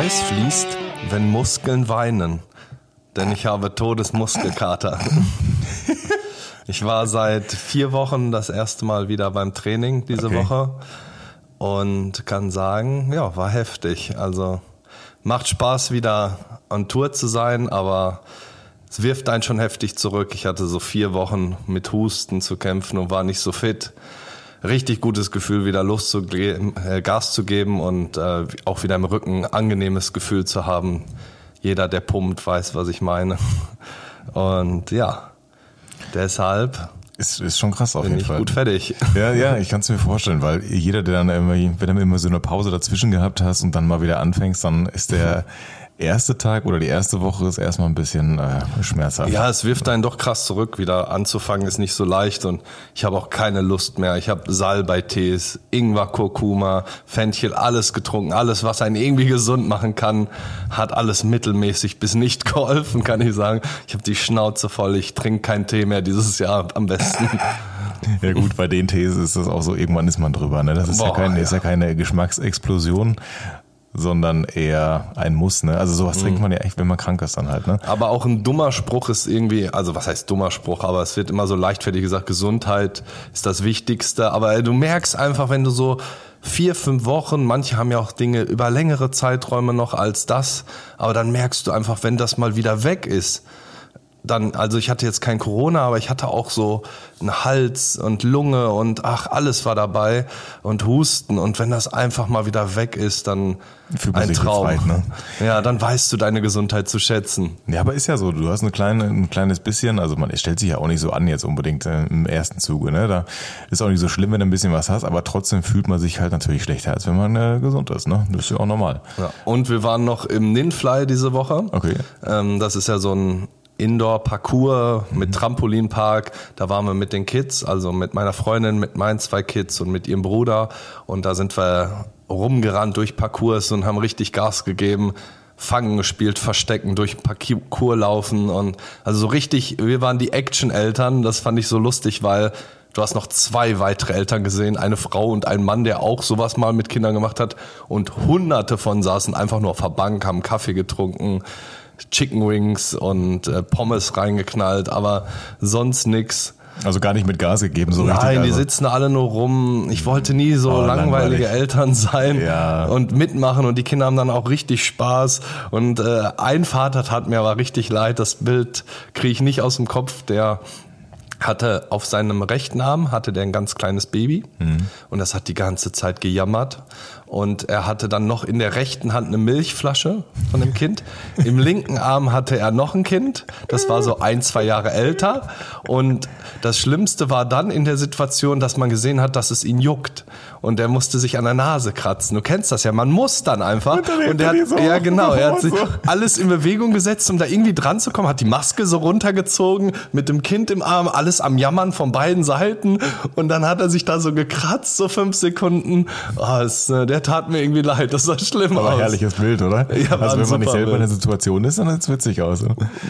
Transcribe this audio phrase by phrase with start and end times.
[0.00, 0.78] Schweiß fließt,
[1.10, 2.40] wenn Muskeln weinen.
[3.16, 4.98] Denn ich habe Todesmuskelkater.
[6.66, 10.36] ich war seit vier Wochen das erste Mal wieder beim Training diese Okay.
[10.36, 10.70] Woche
[11.58, 14.16] und kann sagen, ja, war heftig.
[14.16, 14.62] Also
[15.22, 18.22] macht Spaß wieder on Tour zu sein, aber
[18.88, 20.30] es wirft einen schon heftig zurück.
[20.32, 23.92] Ich hatte so vier Wochen mit Husten zu kämpfen und war nicht so fit.
[24.62, 28.94] Richtig gutes Gefühl, wieder Lust zu geben, äh, Gas zu geben und äh, auch wieder
[28.94, 31.04] im Rücken angenehmes Gefühl zu haben.
[31.62, 33.36] Jeder, der pumpt, weiß, was ich meine.
[34.34, 35.30] Und ja,
[36.14, 38.38] deshalb Ist, ist schon krass auf bin jeden ich Fall.
[38.38, 38.94] gut fertig.
[39.14, 42.18] Ja, ja, ich kann es mir vorstellen, weil jeder, der dann immer, wenn du immer
[42.18, 45.44] so eine Pause dazwischen gehabt hast und dann mal wieder anfängst, dann ist der
[46.00, 49.30] erste Tag oder die erste Woche ist erstmal ein bisschen äh, schmerzhaft.
[49.30, 50.78] Ja, es wirft einen doch krass zurück.
[50.78, 52.62] Wieder anzufangen ist nicht so leicht und
[52.94, 54.16] ich habe auch keine Lust mehr.
[54.16, 58.32] Ich habe Salbei-Tees, Ingwer, Kurkuma, Fenchel, alles getrunken.
[58.32, 60.28] Alles, was einen irgendwie gesund machen kann,
[60.70, 63.60] hat alles mittelmäßig bis nicht geholfen, kann ich sagen.
[63.86, 64.96] Ich habe die Schnauze voll.
[64.96, 67.28] Ich trinke keinen Tee mehr dieses Jahr am besten.
[68.22, 70.62] Ja gut, bei den Tees ist das auch so, irgendwann ist man drüber.
[70.62, 70.74] Ne?
[70.74, 71.42] Das ist, ja, Boah, kein, ja.
[71.42, 73.16] ist ja keine Geschmacksexplosion,
[73.92, 75.62] sondern eher ein Muss.
[75.62, 75.76] Ne?
[75.76, 76.22] Also sowas Mhm.
[76.22, 77.66] trinkt man ja echt, wenn man krank ist dann halt.
[77.66, 77.78] Ne?
[77.86, 81.30] Aber auch ein dummer Spruch ist irgendwie, also was heißt dummer Spruch, aber es wird
[81.30, 83.02] immer so leichtfertig gesagt, Gesundheit
[83.34, 84.30] ist das Wichtigste.
[84.30, 85.96] Aber du merkst einfach, wenn du so
[86.40, 90.64] vier, fünf Wochen, manche haben ja auch Dinge über längere Zeiträume noch als das,
[90.96, 93.42] aber dann merkst du einfach, wenn das mal wieder weg ist,
[94.22, 96.82] dann, also ich hatte jetzt kein Corona, aber ich hatte auch so
[97.20, 100.26] einen Hals und Lunge und ach, alles war dabei
[100.62, 101.38] und Husten.
[101.38, 103.56] Und wenn das einfach mal wieder weg ist, dann
[103.96, 104.68] Fühlt ein Traum.
[104.68, 105.02] befreit, ne?
[105.40, 107.56] Ja, dann weißt du deine Gesundheit zu schätzen.
[107.66, 110.60] Ja, aber ist ja so, du hast eine kleine, ein kleines bisschen, also man stellt
[110.60, 113.08] sich ja auch nicht so an jetzt unbedingt äh, im ersten Zuge, ne?
[113.08, 113.24] Da
[113.70, 115.98] ist auch nicht so schlimm, wenn du ein bisschen was hast, aber trotzdem fühlt man
[115.98, 118.26] sich halt natürlich schlechter, als wenn man äh, gesund ist, ne?
[118.30, 119.00] Das ist ja auch normal.
[119.18, 119.32] Ja.
[119.44, 121.64] Und wir waren noch im Ninfly diese Woche.
[121.72, 121.96] Okay.
[122.24, 123.48] Ähm, das ist ja so ein
[123.80, 126.32] Indoor-Parcours mit Trampolinpark.
[126.56, 129.90] Da waren wir mit den Kids, also mit meiner Freundin, mit meinen zwei Kids und
[129.90, 130.68] mit ihrem Bruder.
[131.06, 135.14] Und da sind wir rumgerannt durch Parcours und haben richtig Gas gegeben.
[135.56, 141.22] Fangen gespielt, Verstecken, durch Parcours laufen und also so richtig, wir waren die Action-Eltern.
[141.22, 142.52] Das fand ich so lustig, weil
[142.92, 146.56] Du hast noch zwei weitere Eltern gesehen, eine Frau und ein Mann, der auch sowas
[146.56, 147.54] mal mit Kindern gemacht hat.
[147.86, 151.42] Und hunderte von saßen einfach nur auf der Bank, haben Kaffee getrunken,
[152.10, 155.26] Chicken Wings und äh, Pommes reingeknallt, aber
[155.60, 156.54] sonst nix.
[156.82, 158.22] Also gar nicht mit Gas gegeben, so richtig.
[158.22, 158.54] Nein, die also.
[158.54, 159.88] sitzen alle nur rum.
[159.90, 161.60] Ich wollte nie so Oh, langweilige langweilig.
[161.60, 162.86] Eltern sein Ja.
[162.86, 165.40] und mitmachen und die Kinder haben dann auch richtig Spaß.
[165.70, 168.18] Und äh, ein Vater tat mir aber richtig leid.
[168.18, 170.22] Das Bild kriege ich nicht aus dem Kopf.
[170.22, 170.60] Der
[171.38, 174.44] hatte auf seinem rechten Arm hatte der ein ganz kleines Baby
[175.08, 176.82] und das hat die ganze Zeit gejammert
[177.30, 181.04] und er hatte dann noch in der rechten Hand eine Milchflasche von dem Kind.
[181.36, 185.48] Im linken Arm hatte er noch ein Kind, das war so ein, zwei Jahre älter.
[185.86, 186.28] Und
[186.60, 190.24] das Schlimmste war dann in der Situation, dass man gesehen hat, dass es ihn juckt
[190.62, 192.34] und er musste sich an der Nase kratzen.
[192.34, 194.76] Du kennst das ja, man muss dann einfach dann und er er die hat, so
[194.78, 195.72] ja genau, er hat sich
[196.06, 199.92] alles in Bewegung gesetzt, um da irgendwie dran zu kommen, hat die Maske so runtergezogen,
[200.12, 202.98] mit dem Kind im Arm, alles am Jammern von beiden Seiten
[203.36, 206.06] und dann hat er sich da so gekratzt, so fünf Sekunden.
[206.36, 209.00] Oh, es, äh, der tat mir irgendwie leid, das sah schlimm aber aus.
[209.00, 209.86] herrliches Bild, oder?
[209.96, 212.64] Ja, also wenn man nicht selber in der Situation ist, dann sieht es witzig aus.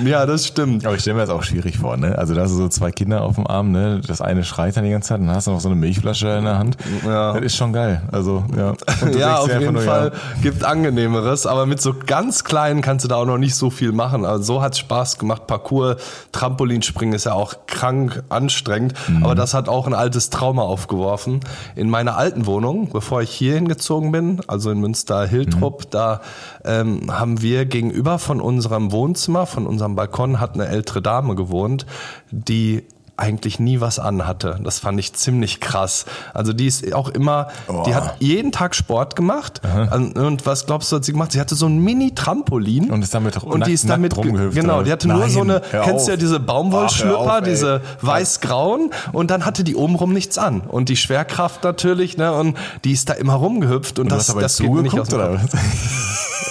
[0.04, 0.86] Ja, das stimmt.
[0.86, 2.16] Aber ich stelle mir das auch schwierig vor, ne?
[2.18, 4.00] Also da hast du so zwei Kinder auf dem Arm, ne?
[4.06, 6.28] Das eine schreit dann die ganze Zeit und dann hast du noch so eine Milchflasche
[6.28, 6.76] in der Hand.
[7.04, 7.39] Ja.
[7.40, 8.02] Das ist schon geil.
[8.12, 8.74] Also, ja.
[9.18, 10.12] Ja, auf jeden nur, Fall
[10.42, 13.92] gibt angenehmeres, aber mit so ganz kleinen kannst du da auch noch nicht so viel
[13.92, 14.24] machen.
[14.24, 15.46] Also so hat's Spaß gemacht.
[15.46, 15.96] Parcours,
[16.32, 19.24] Trampolinspringen ist ja auch krank anstrengend, Mhm.
[19.24, 21.40] aber das hat auch ein altes Trauma aufgeworfen.
[21.76, 25.90] In meiner alten Wohnung, bevor ich hier hingezogen bin, also in Münster-Hiltrup, Mhm.
[25.90, 26.20] da
[26.64, 31.86] ähm, haben wir gegenüber von unserem Wohnzimmer, von unserem Balkon, hat eine ältere Dame gewohnt,
[32.30, 32.84] die
[33.20, 34.58] eigentlich nie was anhatte.
[34.64, 36.06] Das fand ich ziemlich krass.
[36.34, 37.94] Also die ist auch immer, die Oh.
[37.94, 39.60] hat jeden Tag Sport gemacht.
[39.92, 41.32] Und und was glaubst du, hat sie gemacht?
[41.32, 42.90] Sie hatte so ein Mini-Trampolin.
[42.90, 45.40] Und ist damit und die nackt- ist damit rumgehüpft, Genau, die hatte nur Nein, so
[45.42, 50.60] eine, kennst du ja diese Baumwollschlüpper, diese weiß-grauen und dann hatte die obenrum nichts an.
[50.62, 54.58] Und die Schwerkraft natürlich, ne, und die ist da immer rumgehüpft und, Du das, das
[54.58, 55.42] geht nicht aus oder was?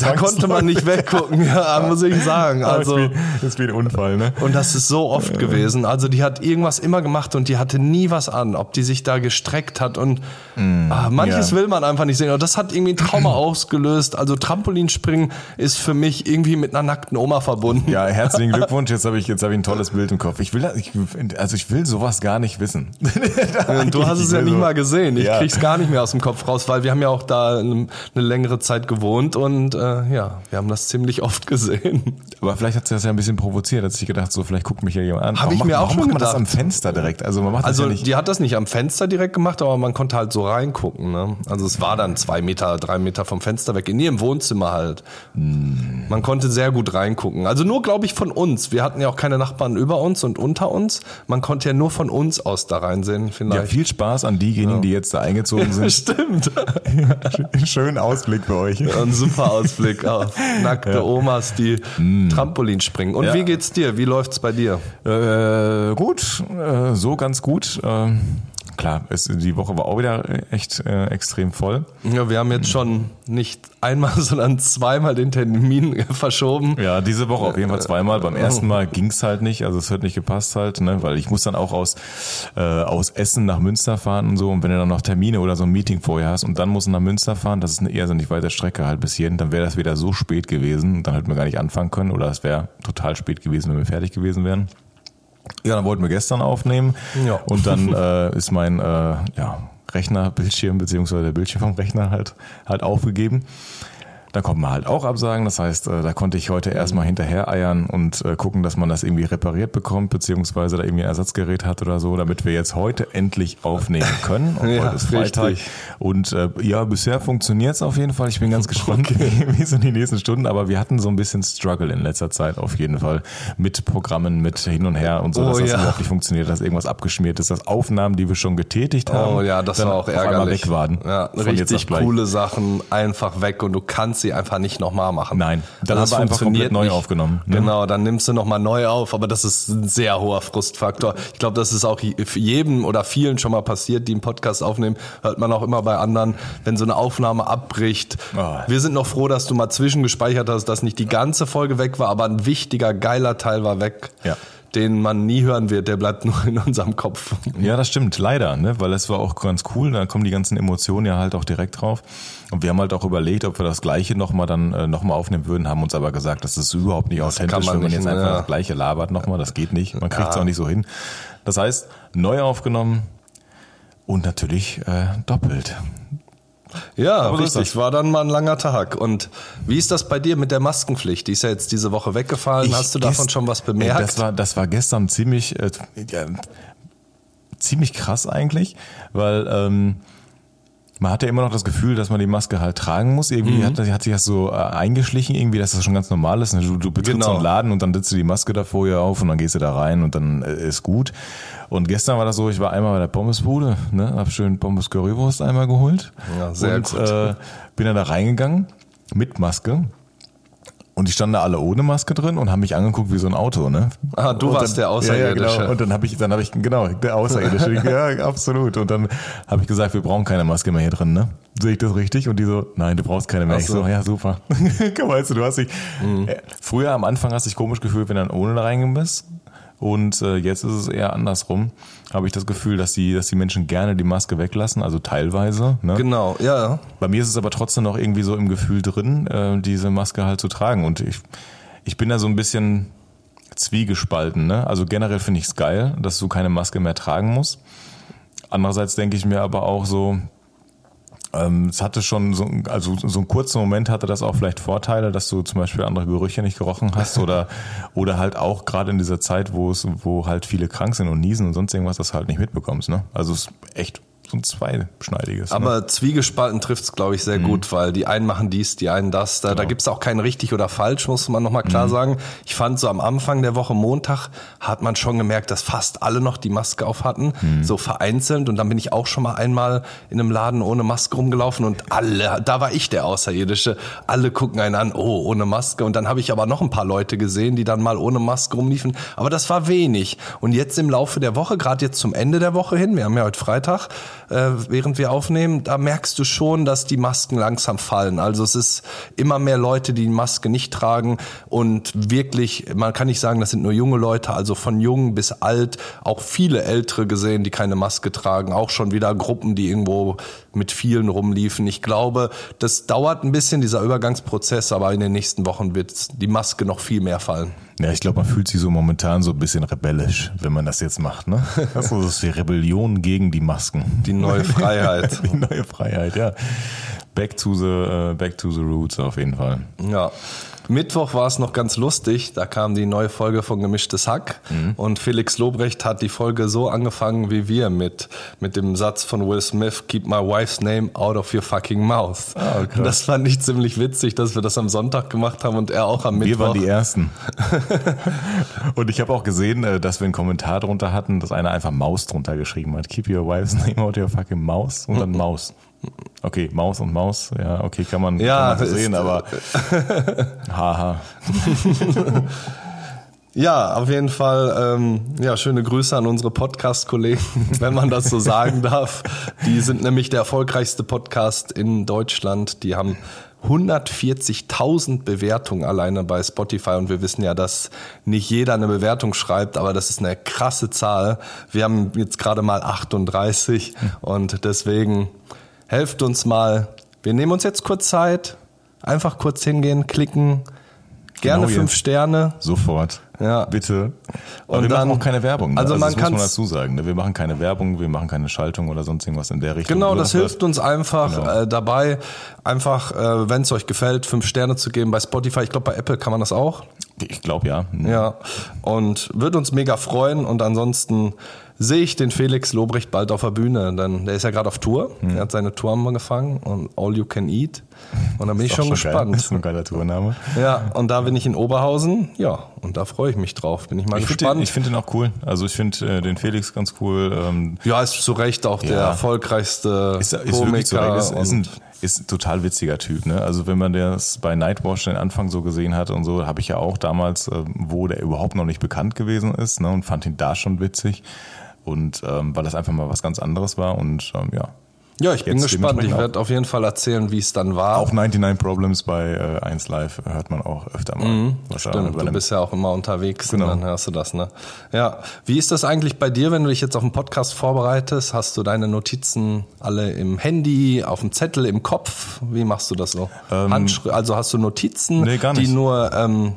[0.00, 2.64] Da konnte man nicht weggucken, ja, muss ich sagen.
[2.64, 4.32] Also, das ist wie, das ist wie ein Unfall, ne?
[4.40, 5.84] und das ist so oft gewesen.
[5.84, 9.02] Also die hat irgendwas immer gemacht und die hatte nie was an, ob die sich
[9.02, 10.20] da gestreckt hat und
[10.90, 11.56] ah, manches ja.
[11.56, 12.30] will man einfach nicht sehen.
[12.30, 14.16] Und das hat irgendwie ein Trauma ausgelöst.
[14.18, 17.90] Also Trampolinspringen ist für mich irgendwie mit einer nackten Oma verbunden.
[17.90, 18.90] Ja, herzlichen Glückwunsch.
[18.90, 20.40] Jetzt habe ich jetzt habe ich ein tolles Bild im Kopf.
[20.40, 20.92] Ich will ich,
[21.38, 22.88] also ich will sowas gar nicht wissen.
[23.90, 25.16] Du hast es ja nicht so- mal gesehen.
[25.16, 25.38] Ich Ja.
[25.38, 27.86] krieg's gar nicht mehr aus dem Kopf raus, weil wir haben ja auch da eine,
[28.14, 32.02] eine längere Zeit gewohnt und äh, ja, wir haben das ziemlich oft gesehen.
[32.40, 34.82] Aber vielleicht hat sie das ja ein bisschen provoziert, hat sich gedacht, so vielleicht guckt
[34.82, 35.36] mich ja jemand an.
[35.36, 36.36] Hab Warum ich macht- mir auch schon macht man das gedacht.
[36.36, 37.24] am Fenster direkt?
[37.24, 38.06] Also man macht Also das ja nicht.
[38.06, 41.12] die hat das nicht am Fenster direkt gemacht, aber man konnte halt so reingucken.
[41.12, 41.36] Ne?
[41.48, 45.02] Also es war dann zwei Meter, drei Meter vom Fenster weg, in ihrem Wohnzimmer halt.
[45.34, 47.46] Man konnte sehr gut reingucken.
[47.46, 48.72] Also nur, glaube ich, von uns.
[48.72, 51.00] Wir hatten ja auch keine Nachbarn über uns und unter uns.
[51.26, 53.68] Man konnte ja nur von uns aus da reinsehen, Ja, vielleicht.
[53.72, 55.90] viel Spaß an diejenigen, die jetzt da eingezogen sind.
[55.92, 56.50] Stimmt.
[57.64, 58.80] Schönen Ausblick für euch.
[58.96, 61.80] Ein super Ausblick auf nackte Omas, die
[62.30, 63.14] Trampolin springen.
[63.14, 63.34] Und Ja.
[63.34, 63.96] wie geht's dir?
[63.96, 64.80] Wie läuft's bei dir?
[65.04, 67.80] Äh, gut, äh, so ganz gut.
[67.84, 68.20] Ähm,
[68.80, 71.84] klar, es, die Woche war auch wieder echt äh, extrem voll.
[72.02, 76.76] Ja, wir haben jetzt schon nicht einmal, sondern zweimal den Termin verschoben.
[76.80, 78.20] Ja, diese Woche auf jeden Fall zweimal.
[78.20, 81.30] Beim ersten Mal ging's halt nicht, also es hat nicht gepasst halt, ne, weil ich
[81.30, 81.96] muss dann auch aus
[82.56, 84.50] äh, aus Essen nach Münster fahren und so.
[84.50, 86.86] Und wenn du dann noch Termine oder so ein Meeting vorher hast und dann musst
[86.86, 89.36] du nach Münster fahren, das ist eine eher so nicht weite Strecke halt bis hierhin,
[89.36, 92.10] dann wäre das wieder so spät gewesen, und dann hätten wir gar nicht anfangen können
[92.10, 94.68] oder es wäre total spät gewesen, wenn wir fertig gewesen wären.
[95.64, 96.94] Ja, dann wollten wir gestern aufnehmen
[97.26, 97.40] Ja.
[97.46, 102.34] und dann äh, ist mein äh, ja, Rechner, Bildschirm beziehungsweise der Bildschirm vom Rechner halt
[102.66, 103.44] halt aufgegeben.
[104.32, 105.44] Dann konnte man halt auch absagen.
[105.44, 108.88] Das heißt, äh, da konnte ich heute erstmal hinterher eiern und äh, gucken, dass man
[108.88, 112.74] das irgendwie repariert bekommt, beziehungsweise da irgendwie ein Ersatzgerät hat oder so, damit wir jetzt
[112.74, 114.56] heute endlich aufnehmen können.
[114.56, 115.44] Und Ja, heute ist Freitag.
[115.46, 115.70] richtig.
[115.98, 118.28] Und äh, ja, bisher funktioniert es auf jeden Fall.
[118.28, 120.46] Ich bin ganz gespannt, wie, wie so die nächsten Stunden.
[120.46, 123.22] Aber wir hatten so ein bisschen Struggle in letzter Zeit auf jeden Fall
[123.56, 125.76] mit Programmen, mit hin und her und so, Oh, dass das ja.
[125.78, 129.42] überhaupt nicht funktioniert, dass irgendwas abgeschmiert ist, dass Aufnahmen, die wir schon getätigt haben, Oh
[129.42, 130.62] ja, das dann war auch auf einmal ärgerlich.
[130.66, 130.98] weg waren.
[131.04, 135.38] Ja, richtig coole Sachen einfach weg und du kannst sie einfach nicht nochmal machen.
[135.38, 136.92] Nein, dann Also haben wir es einfach funktioniert komplett neu nicht.
[136.92, 137.56] aufgenommen, ne?
[137.56, 141.14] Genau, dann nimmst du nochmal neu auf, aber das ist ein sehr hoher Frustfaktor.
[141.32, 144.62] Ich glaube, das ist auch für jedem oder vielen schon mal passiert, die einen Podcast
[144.62, 146.34] aufnehmen, hört man auch immer bei anderen,
[146.64, 148.16] wenn so eine Aufnahme abbricht.
[148.36, 148.58] Oh.
[148.66, 151.98] Wir sind noch froh, dass du mal zwischengespeichert hast, dass nicht die ganze Folge weg
[151.98, 154.10] war, aber ein wichtiger, geiler Teil war weg.
[154.24, 154.36] Ja.
[154.74, 157.34] Den man nie hören wird, der bleibt nur in unserem Kopf.
[157.60, 158.78] Ja, das stimmt, leider, ne?
[158.78, 161.80] weil es war auch ganz cool, da kommen die ganzen Emotionen ja halt auch direkt
[161.80, 162.02] drauf.
[162.50, 165.46] Und wir haben halt auch überlegt, ob wir das Gleiche nochmal dann äh, nochmal aufnehmen
[165.46, 168.24] würden, haben uns aber gesagt, das ist überhaupt nicht authentisch, man wenn man jetzt einfach
[168.24, 168.36] ja.
[168.38, 170.40] das Gleiche labert nochmal, das geht nicht, man kriegt es Ja.
[170.40, 170.86] auch nicht so hin.
[171.44, 173.02] Das heißt, neu aufgenommen
[174.06, 175.76] und natürlich äh, doppelt.
[176.96, 177.76] Ja, Aber richtig.
[177.76, 178.96] War dann mal ein langer Tag.
[178.96, 179.30] Und
[179.66, 181.26] wie ist das bei dir mit der Maskenpflicht?
[181.26, 182.68] Die ist ja jetzt diese Woche weggefallen.
[182.70, 184.00] Ich Hast du davon schon was bemerkt?
[184.00, 185.70] Das war, das war gestern ziemlich, äh,
[187.58, 188.76] ziemlich krass eigentlich,
[189.12, 189.96] weil ähm,
[191.00, 193.30] man hatte immer noch das Gefühl, dass man die Maske halt tragen muss.
[193.30, 193.64] Irgendwie Mhm.
[193.64, 196.52] hat, hat sich das so äh, eingeschlichen, irgendwie, dass das schon ganz normal ist.
[196.52, 197.34] Du, du betrittst Genau.
[197.34, 199.58] einen Laden und dann setzt du die Maske da vorher auf und dann gehst du
[199.58, 201.12] da rein und dann äh, ist gut.
[201.70, 204.90] Und gestern war das so, ich war einmal bei der Pommesbude, ne, hab schön Pommes
[204.90, 206.12] Currywurst einmal geholt.
[206.38, 207.00] Ja, sehr und, gut.
[207.00, 207.34] Äh,
[207.76, 208.66] bin dann da reingegangen
[209.14, 209.84] mit Maske.
[211.00, 213.32] Und die standen da alle ohne Maske drin und haben mich angeguckt wie so ein
[213.32, 213.88] Auto, ne?
[214.16, 215.46] Ah, du Und warst der Außerirdische.
[215.46, 215.70] Ja, genau.
[215.70, 217.72] Und dann habe ich, dann habe ich, genau, der Außerirdische.
[217.90, 218.76] ja, absolut.
[218.76, 219.08] Und dann
[219.46, 221.28] habe ich gesagt, wir brauchen keine Maske mehr hier drin, ne?
[221.58, 222.28] Sehe ich das richtig?
[222.28, 223.56] Und die so, nein, du brauchst keine mehr.
[223.56, 223.76] Ach Ich so.
[223.78, 223.84] Mhm.
[223.84, 224.40] so, ja, super.
[224.50, 225.68] weißt du, du hast dich,
[226.26, 228.92] äh, früher am Anfang hast du dich komisch gefühlt, wenn du dann ohne da reingegangen
[228.92, 229.24] bist.
[229.80, 231.72] Und äh, jetzt ist es eher andersrum.
[232.12, 235.78] Habe ich das Gefühl, dass die, dass die Menschen gerne die Maske weglassen, also teilweise.
[235.80, 235.94] Ne?
[235.94, 236.78] genau, ja.
[237.00, 240.24] Bei mir ist es aber trotzdem noch irgendwie so im Gefühl drin, äh, diese Maske
[240.26, 240.84] halt zu tragen.
[240.84, 241.20] Und ich,
[241.84, 242.90] ich bin da so ein bisschen
[243.54, 244.46] zwiegespalten.
[244.46, 244.66] Ne?
[244.66, 247.58] Also generell finde ich es geil, dass du keine Maske mehr tragen musst.
[248.50, 250.18] Andererseits denke ich mir aber auch so,
[251.32, 255.12] ähm, es hatte schon so, also so einen kurzen Moment hatte das auch vielleicht Vorteile,
[255.12, 257.48] dass du zum Beispiel andere Gerüche nicht gerochen hast oder
[257.94, 261.20] oder halt auch gerade in dieser Zeit, wo es wo halt viele krank sind und
[261.20, 262.88] niesen und sonst irgendwas, das halt nicht mitbekommst.
[262.88, 263.04] Ne?
[263.14, 265.50] Also es ist echt so ein zweischneidiges.
[265.50, 265.56] ne?
[265.56, 267.44] Aber Zwiegespalten trifft's, glaube ich, sehr Mhm.
[267.44, 269.40] gut, weil die einen machen dies, die einen das.
[269.40, 269.62] Da, Genau.
[269.62, 271.90] da gibt's auch kein richtig oder falsch, muss man nochmal klar Mhm.
[271.90, 272.16] sagen.
[272.44, 274.28] Ich fand so am Anfang der Woche Montag
[274.60, 277.64] hat man schon gemerkt, dass fast alle noch die Maske auf hatten, Mhm.
[277.64, 278.48] so vereinzelt.
[278.48, 281.90] Und dann bin ich auch schon mal einmal in einem Laden ohne Maske rumgelaufen und
[281.92, 283.76] alle, da war ich der Außerirdische.
[284.06, 285.84] Alle gucken einen an, oh, ohne Maske.
[285.84, 288.56] Und dann habe ich aber noch ein paar Leute gesehen, die dann mal ohne Maske
[288.56, 288.96] rumliefen.
[289.16, 290.18] Aber das war wenig.
[290.40, 293.16] Und jetzt im Laufe der Woche, gerade jetzt zum Ende der Woche hin, wir haben
[293.16, 293.88] ja heute Freitag,
[294.30, 298.18] äh, während wir aufnehmen, da merkst du schon, dass die Masken langsam fallen.
[298.18, 298.82] Also es ist
[299.16, 301.18] immer mehr Leute, die die Maske nicht tragen
[301.48, 305.32] und wirklich, man kann nicht sagen, das sind nur junge Leute, also von jung bis
[305.32, 310.16] alt, auch viele Ältere gesehen, die keine Maske tragen, auch schon wieder Gruppen, die irgendwo
[310.54, 311.66] mit vielen rumliefen.
[311.66, 316.26] Ich glaube, das dauert ein bisschen, dieser Übergangsprozess, aber in den nächsten Wochen wird die
[316.26, 317.52] Maske noch viel mehr fallen.
[317.80, 320.80] Ja, ich glaube, man fühlt sich so momentan so ein bisschen rebellisch, wenn man das
[320.80, 321.42] jetzt macht, ne?
[321.74, 324.02] Das ist die Rebellion gegen die Masken.
[324.04, 325.20] Die neue Freiheit.
[325.24, 326.32] Die neue Freiheit, ja.
[327.14, 329.60] Back to the, äh, back to the roots auf jeden Fall.
[329.88, 330.10] Ja.
[330.70, 334.74] Mittwoch war es noch ganz lustig, da kam die neue Folge von Gemischtes Hack Mhm.
[334.76, 338.08] und Felix Lobrecht hat die Folge so angefangen wie wir mit,
[338.38, 342.34] mit dem Satz von Will Smith, keep my wife's name out of your fucking mouth.
[342.36, 345.86] Ah, das fand ich ziemlich witzig, dass wir das am Sonntag gemacht haben und er
[345.86, 346.46] auch am Wir Mittwoch.
[346.46, 347.10] waren die Ersten.
[348.74, 351.70] Und ich habe auch gesehen, äh, dass wir einen Kommentar drunter hatten, dass einer einfach
[351.70, 352.88] Maus drunter geschrieben hat.
[352.88, 355.52] Keep your wife's name out your fucking Maus und dann Maus.
[356.22, 359.24] Okay, Maus und Maus, ja, okay, kann man, Ja, kann man so sehen, aber
[360.52, 361.00] haha.
[363.32, 364.74] Ja, auf jeden Fall.
[364.76, 367.20] Ähm, ja, schöne Grüße an unsere Podcast-Kollegen,
[367.60, 369.04] wenn man das so sagen darf.
[369.46, 372.64] Die sind nämlich der erfolgreichste Podcast in Deutschland.
[372.64, 372.96] Die haben
[373.46, 377.70] 140.000 Bewertungen alleine bei Spotify und wir wissen ja, dass
[378.04, 381.18] nicht jeder eine Bewertung schreibt, aber das ist eine krasse Zahl.
[381.52, 385.08] Wir haben jetzt gerade mal 38 und deswegen
[385.70, 386.66] helft uns mal.
[387.02, 388.36] Wir nehmen uns jetzt kurz Zeit,
[388.82, 390.42] einfach kurz hingehen, klicken,
[391.20, 391.72] gerne Genau fünf.
[391.72, 392.34] Sterne.
[392.40, 393.00] Sofort.
[393.20, 393.44] Ja.
[393.44, 393.92] Bitte.
[394.46, 395.54] Und Und wir dann- machen auch keine Werbung.
[395.54, 395.60] Ne?
[395.60, 396.74] also man das muss man dazu sagen.
[396.74, 396.86] ne?
[396.86, 399.74] Wir machen keine Werbung, wir machen keine Schaltung oder sonst irgendwas in der Richtung.
[399.76, 401.40] Genau, das hilft uns einfach Genau.
[401.42, 401.98] äh, dabei,
[402.42, 405.42] einfach, äh, wenn es euch gefällt, fünf Sterne zu geben bei Spotify.
[405.42, 406.64] Ich glaube, bei Apple kann man das auch.
[407.00, 407.66] Ich glaube ja.
[407.86, 408.14] Ja.
[408.62, 410.24] Und wird uns mega freuen.
[410.24, 411.12] Und ansonsten
[411.62, 413.74] sehe ich den Felix Lobrecht bald auf der Bühne.
[413.76, 414.92] Denn der ist ja gerade auf Tour.
[415.00, 415.16] Hm.
[415.16, 417.62] Er hat seine Tour angefangen und All You Can Eat.
[418.18, 418.72] Und da bin ich auch schon Geil.
[418.72, 419.16] gespannt.
[419.16, 420.16] ist ein geiler Tourname.
[420.40, 422.08] Ja, und da bin ich in Oberhausen.
[422.16, 423.68] Ja, und da freue ich mich drauf.
[423.68, 424.38] Bin ich mal Ich finde gespannt.
[424.38, 425.12] den, ich find den auch cool.
[425.24, 427.12] Also ich finde äh, den Felix ganz cool.
[427.14, 428.88] Ähm, ja, ist zu Recht auch der Ja.
[428.88, 430.96] erfolgreichste ist, ist Komiker.
[430.96, 431.46] ist, ist, ein,
[431.82, 433.04] ist ein total witziger Typ.
[433.04, 433.20] Ne?
[433.20, 436.48] Also wenn man das bei Nightwatch den Anfang so gesehen hat und so, habe ich
[436.48, 439.68] ja auch damals, äh, wo der überhaupt noch nicht bekannt gewesen ist ne?
[439.68, 441.02] und fand ihn da schon witzig.
[441.70, 444.48] Und ähm, weil das einfach mal was ganz anderes war und ähm, ja.
[445.02, 445.82] Ja, ich bin Jetzt gespannt.
[445.82, 447.78] Ich werde auf jeden Fall erzählen, wie es dann war.
[447.78, 451.08] Auch 99 Problems bei äh, 1 Live hört man auch öfter mal.
[451.08, 453.44] Mhm, Stimmt, du bist ja auch immer unterwegs Genau.
[453.44, 454.28] und dann hörst du das, ne?
[454.72, 454.98] Ja.
[455.24, 458.12] Wie ist das eigentlich bei dir, wenn du dich jetzt auf einen Podcast vorbereitest?
[458.12, 462.20] Hast du deine Notizen alle im Handy, auf dem Zettel, im Kopf?
[462.30, 463.08] Wie machst du das so?
[463.30, 466.34] Handschri also hast du Notizen, Ähm, Nee, die nur, ähm,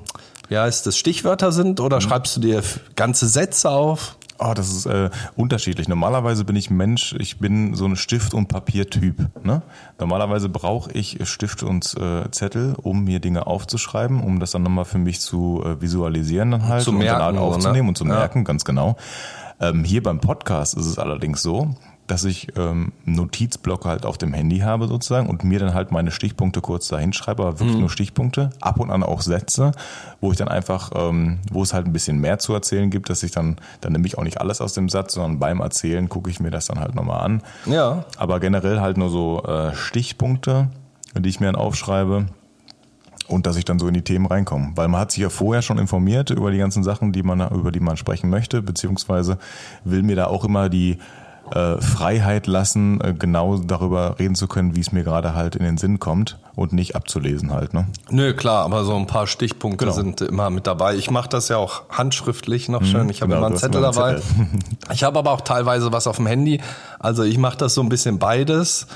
[0.47, 2.63] wie heißt das, Stichwörter sind oder schreibst du dir
[2.95, 4.15] ganze Sätze auf?
[4.39, 5.87] Oh, das ist äh, unterschiedlich.
[5.87, 9.27] Normalerweise bin ich Mensch, ich bin so ein Stift- und Papiertyp.
[9.43, 9.61] Ne?
[9.99, 14.85] Normalerweise brauche ich Stift und äh, Zettel, um mir Dinge aufzuschreiben, um das dann nochmal
[14.85, 17.55] für mich zu äh, visualisieren dann halt Zu und merken, dann halt so, ne?
[17.55, 18.09] aufzunehmen und zu Ja.
[18.15, 18.97] merken, ganz genau.
[19.59, 21.75] Ähm, hier beim Podcast ist es allerdings so,
[22.07, 26.11] dass ich ähm, Notizblöcke halt auf dem Handy habe sozusagen und mir dann halt meine
[26.11, 27.59] Stichpunkte kurz dahin schreibe, aber Mhm.
[27.59, 29.71] wirklich nur Stichpunkte, ab und an auch Sätze,
[30.19, 33.23] wo ich dann einfach, ähm, wo es halt ein bisschen mehr zu erzählen gibt, dass
[33.23, 36.29] ich dann, dann nehme ich auch nicht alles aus dem Satz, sondern beim Erzählen gucke
[36.29, 37.41] ich mir das dann halt nochmal an.
[37.67, 38.03] Ja.
[38.17, 40.67] Aber generell halt nur so äh, Stichpunkte,
[41.17, 42.25] die ich mir dann aufschreibe
[43.29, 44.71] und dass ich dann so in die Themen reinkomme.
[44.75, 47.71] Weil man hat sich ja vorher schon informiert über die ganzen Sachen, die man, über
[47.71, 49.37] die man sprechen möchte, beziehungsweise
[49.85, 50.97] will mir da auch immer die
[51.51, 55.63] äh, Freiheit lassen, äh, genau darüber reden zu können, wie es mir gerade halt in
[55.63, 57.73] den Sinn kommt und nicht abzulesen halt.
[57.73, 57.87] Ne?
[58.09, 59.95] Nö, klar, aber so ein paar Stichpunkte Genau.
[59.95, 60.95] sind immer mit dabei.
[60.95, 63.09] Ich mache das ja auch handschriftlich noch schön.
[63.09, 64.15] Ich habe genau, immer einen Zettel einen dabei.
[64.15, 64.47] Zettel.
[64.93, 66.61] Ich habe aber auch teilweise was auf dem Handy.
[66.99, 68.87] Also ich mache das so ein bisschen beides.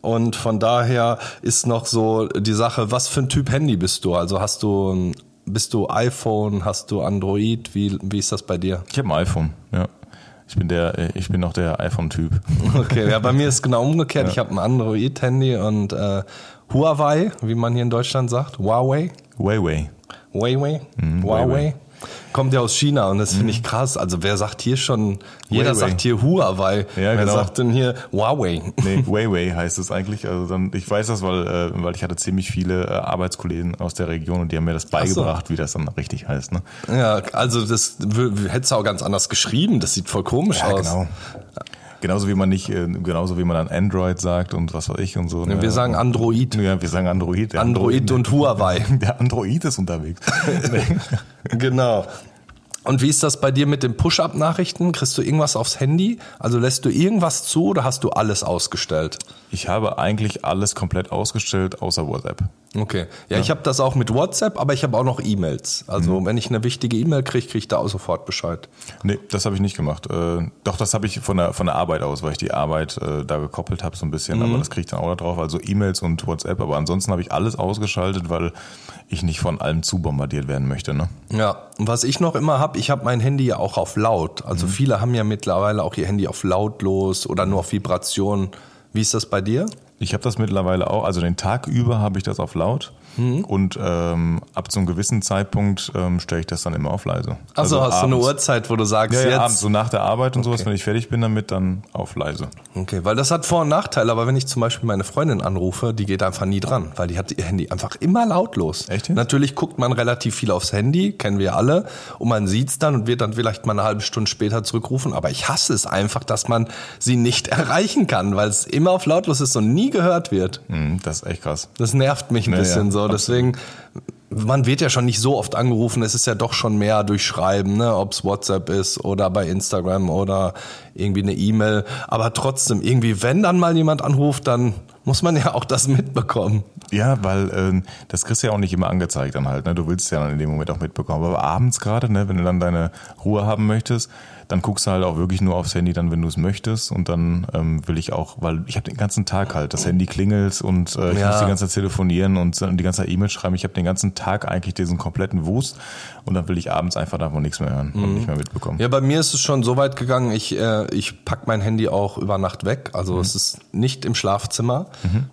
[0.00, 4.14] Und von daher ist noch so die Sache, was für ein Typ Handy bist du?
[4.16, 5.12] Also hast du
[5.44, 7.74] bist du iPhone, hast du Android?
[7.74, 8.82] Wie, wie ist das bei dir?
[8.90, 9.88] Ich habe ein iPhone, ja.
[10.52, 12.30] Ich bin der, äh, ich bin noch der iPhone-Typ.
[12.78, 14.28] Okay, ja, bei mir ist genau umgekehrt.
[14.28, 16.22] Ich habe ein Android-Handy und äh,
[16.74, 19.10] Huawei, wie man hier in Deutschland sagt, Huawei.
[19.38, 19.90] Huawei.
[20.34, 21.44] Huawei, Mhm, Huawei.
[21.46, 21.74] Huawei.
[22.32, 23.96] Kommt ja aus China und das finde ich krass.
[23.96, 25.18] Also wer sagt hier schon,
[25.48, 25.74] jeder Huawei.
[25.74, 26.78] sagt hier Huawei.
[26.96, 27.34] Ja, wer genau.
[27.34, 28.62] sagt denn hier Huawei?
[28.82, 30.26] Nee, Huawei heißt es eigentlich.
[30.26, 33.94] Also dann, ich weiß das, weil, äh, weil ich hatte ziemlich viele äh, Arbeitskollegen aus
[33.94, 36.52] der Region und die haben mir das beigebracht, wie das dann richtig heißt.
[36.52, 36.62] Ne?
[36.88, 37.96] Ja, also das
[38.48, 39.80] hättest du auch ganz anders geschrieben.
[39.80, 40.82] Das sieht voll komisch aus.
[40.82, 41.06] genau.
[42.02, 45.16] Genauso wie man nicht, äh, genauso wie man dann Android sagt und was weiß ich
[45.16, 45.46] und so.
[45.46, 45.62] ne?
[45.62, 46.56] Wir sagen Android.
[46.56, 47.52] ja, wir sagen Android.
[47.52, 48.80] Der Android und Huawei.
[48.90, 50.20] der Android ist unterwegs.
[51.44, 52.04] genau.
[52.82, 54.90] Und wie ist das bei dir mit den Push-Up-Nachrichten?
[54.90, 56.18] Kriegst du irgendwas aufs Handy?
[56.40, 59.18] Also lässt du irgendwas zu oder hast du alles ausgestellt?
[59.54, 62.42] Ich habe eigentlich alles komplett ausgestellt, außer WhatsApp.
[62.74, 63.04] Okay.
[63.28, 65.84] Ja, ich habe das auch mit WhatsApp, aber ich habe auch noch E-Mails.
[65.88, 68.70] Also wenn ich eine wichtige E-Mail kriege, kriege ich da auch sofort Bescheid.
[69.02, 70.06] Nee, das habe ich nicht gemacht.
[70.10, 72.96] Äh, doch, das habe ich von der, von der Arbeit aus, weil ich die Arbeit
[72.96, 74.44] äh, da gekoppelt habe so ein bisschen, Mhm.
[74.46, 75.38] aber das kriege ich dann auch da drauf.
[75.38, 78.52] Also E-Mails und WhatsApp, aber ansonsten habe ich alles ausgeschaltet, weil
[79.08, 80.94] ich nicht von allem zu bombardiert werden möchte.
[80.94, 81.10] Ne?
[81.30, 84.46] Ja, und was ich noch immer habe, ich habe mein Handy ja auch auf laut.
[84.46, 88.48] Also viele haben ja mittlerweile auch ihr Handy auf lautlos oder nur auf Vibration.
[88.92, 89.66] Wie ist das bei dir?
[89.98, 93.44] Ich habe das mittlerweile auch, also den Tag über habe ich das auf laut Mhm.
[93.44, 97.36] und ähm, ab zu einem gewissen Zeitpunkt ähm, stelle ich das dann immer auf leise.
[97.54, 98.26] Also, hast du eine abends.
[98.26, 99.40] Uhrzeit, wo du sagst, Ja, ja, jetzt.
[99.40, 102.48] abends, so nach der Arbeit und sowas, wenn ich fertig bin damit, dann auf leise.
[102.74, 105.92] Okay, weil das hat Vor- und Nachteile, aber wenn ich zum Beispiel meine Freundin anrufe,
[105.92, 108.88] die geht einfach nie dran, weil die hat ihr Handy einfach immer lautlos.
[108.88, 109.16] Echt jetzt?
[109.16, 111.86] Natürlich guckt man relativ viel aufs Handy, kennen wir alle,
[112.18, 115.30] und man sieht's dann und wird dann vielleicht mal eine halbe Stunde später zurückrufen, aber
[115.30, 119.40] ich hasse es einfach, dass man sie nicht erreichen kann, weil es immer auf lautlos
[119.40, 120.62] ist und nie gehört wird.
[120.68, 121.68] Hm, das ist echt krass.
[121.76, 123.01] Das nervt mich ein Ja, bisschen ja, so.
[123.08, 123.56] Deswegen,
[124.30, 126.02] man wird ja schon nicht so oft angerufen.
[126.02, 127.94] Es ist ja doch schon mehr durch Schreiben, ne?
[127.94, 130.54] ob es WhatsApp ist oder bei Instagram oder
[130.94, 131.84] irgendwie eine E-Mail.
[132.08, 136.64] Aber trotzdem, irgendwie, wenn dann mal jemand anruft, dann muss man ja auch das mitbekommen.
[136.90, 139.64] Ja, weil ähm, das kriegst du ja auch nicht immer angezeigt dann halt.
[139.64, 139.74] Ne?
[139.74, 141.24] Du willst ja dann in dem Moment auch mitbekommen.
[141.24, 142.90] Aber abends gerade, ne, wenn du dann deine
[143.24, 144.10] Ruhe haben möchtest,
[144.52, 146.92] dann guckst du halt auch wirklich nur aufs Handy dann, wenn du es möchtest.
[146.92, 150.04] Und dann ähm, will ich auch, weil ich habe den ganzen Tag halt, das Handy
[150.04, 151.28] klingelt und äh, ich Ja.
[151.30, 153.54] muss die ganze Zeit telefonieren und äh, die ganze Zeit E-Mail schreiben.
[153.54, 155.78] Ich habe den ganzen Tag eigentlich diesen kompletten Wust
[156.26, 158.78] und dann will ich abends einfach davon nichts mehr hören und nicht mehr mitbekommen.
[158.78, 161.88] Ja, bei mir ist es schon so weit gegangen, ich, äh, ich pack mein Handy
[161.88, 162.90] auch über Nacht weg.
[162.92, 164.86] Also es ist nicht im Schlafzimmer.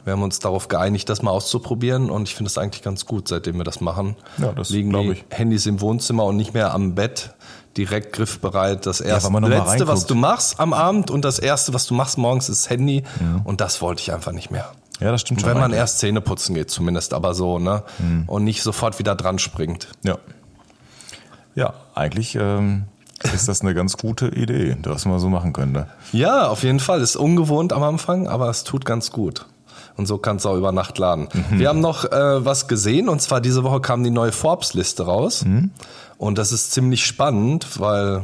[0.06, 3.28] Wir haben uns darauf geeinigt, das mal auszuprobieren und ich finde es eigentlich ganz gut,
[3.28, 4.16] seitdem wir das machen.
[4.38, 5.26] Ja, das Liegen die ich.
[5.30, 7.34] Handys im Wohnzimmer und nicht mehr am Bett
[7.80, 8.86] direkt griffbereit.
[8.86, 12.18] Das erste, mal letzte, was du machst am Abend und das erste, was du machst
[12.18, 13.04] morgens, ist Handy
[13.46, 14.72] und das wollte ich einfach nicht mehr.
[15.00, 15.50] Ja, das stimmt schon.
[15.50, 15.80] Wenn man eigentlich.
[15.80, 17.84] erst Zähne putzen geht, zumindest, aber so, ne?
[18.28, 19.88] Und nicht sofort wieder dran springt.
[20.04, 20.18] Ja.
[21.56, 22.84] Ja, eigentlich ähm,
[23.34, 25.88] ist das eine ganz gute Idee, was man so machen könnte.
[26.12, 27.02] Ja, auf jeden Fall.
[27.02, 29.46] Ist ungewohnt am Anfang, aber es tut ganz gut.
[30.00, 31.28] Und so kannst du auch über Nacht laden.
[31.52, 35.44] Wir haben noch äh, was gesehen und zwar diese Woche kam die neue Forbes-Liste raus.
[36.18, 38.22] Und das ist ziemlich spannend, weil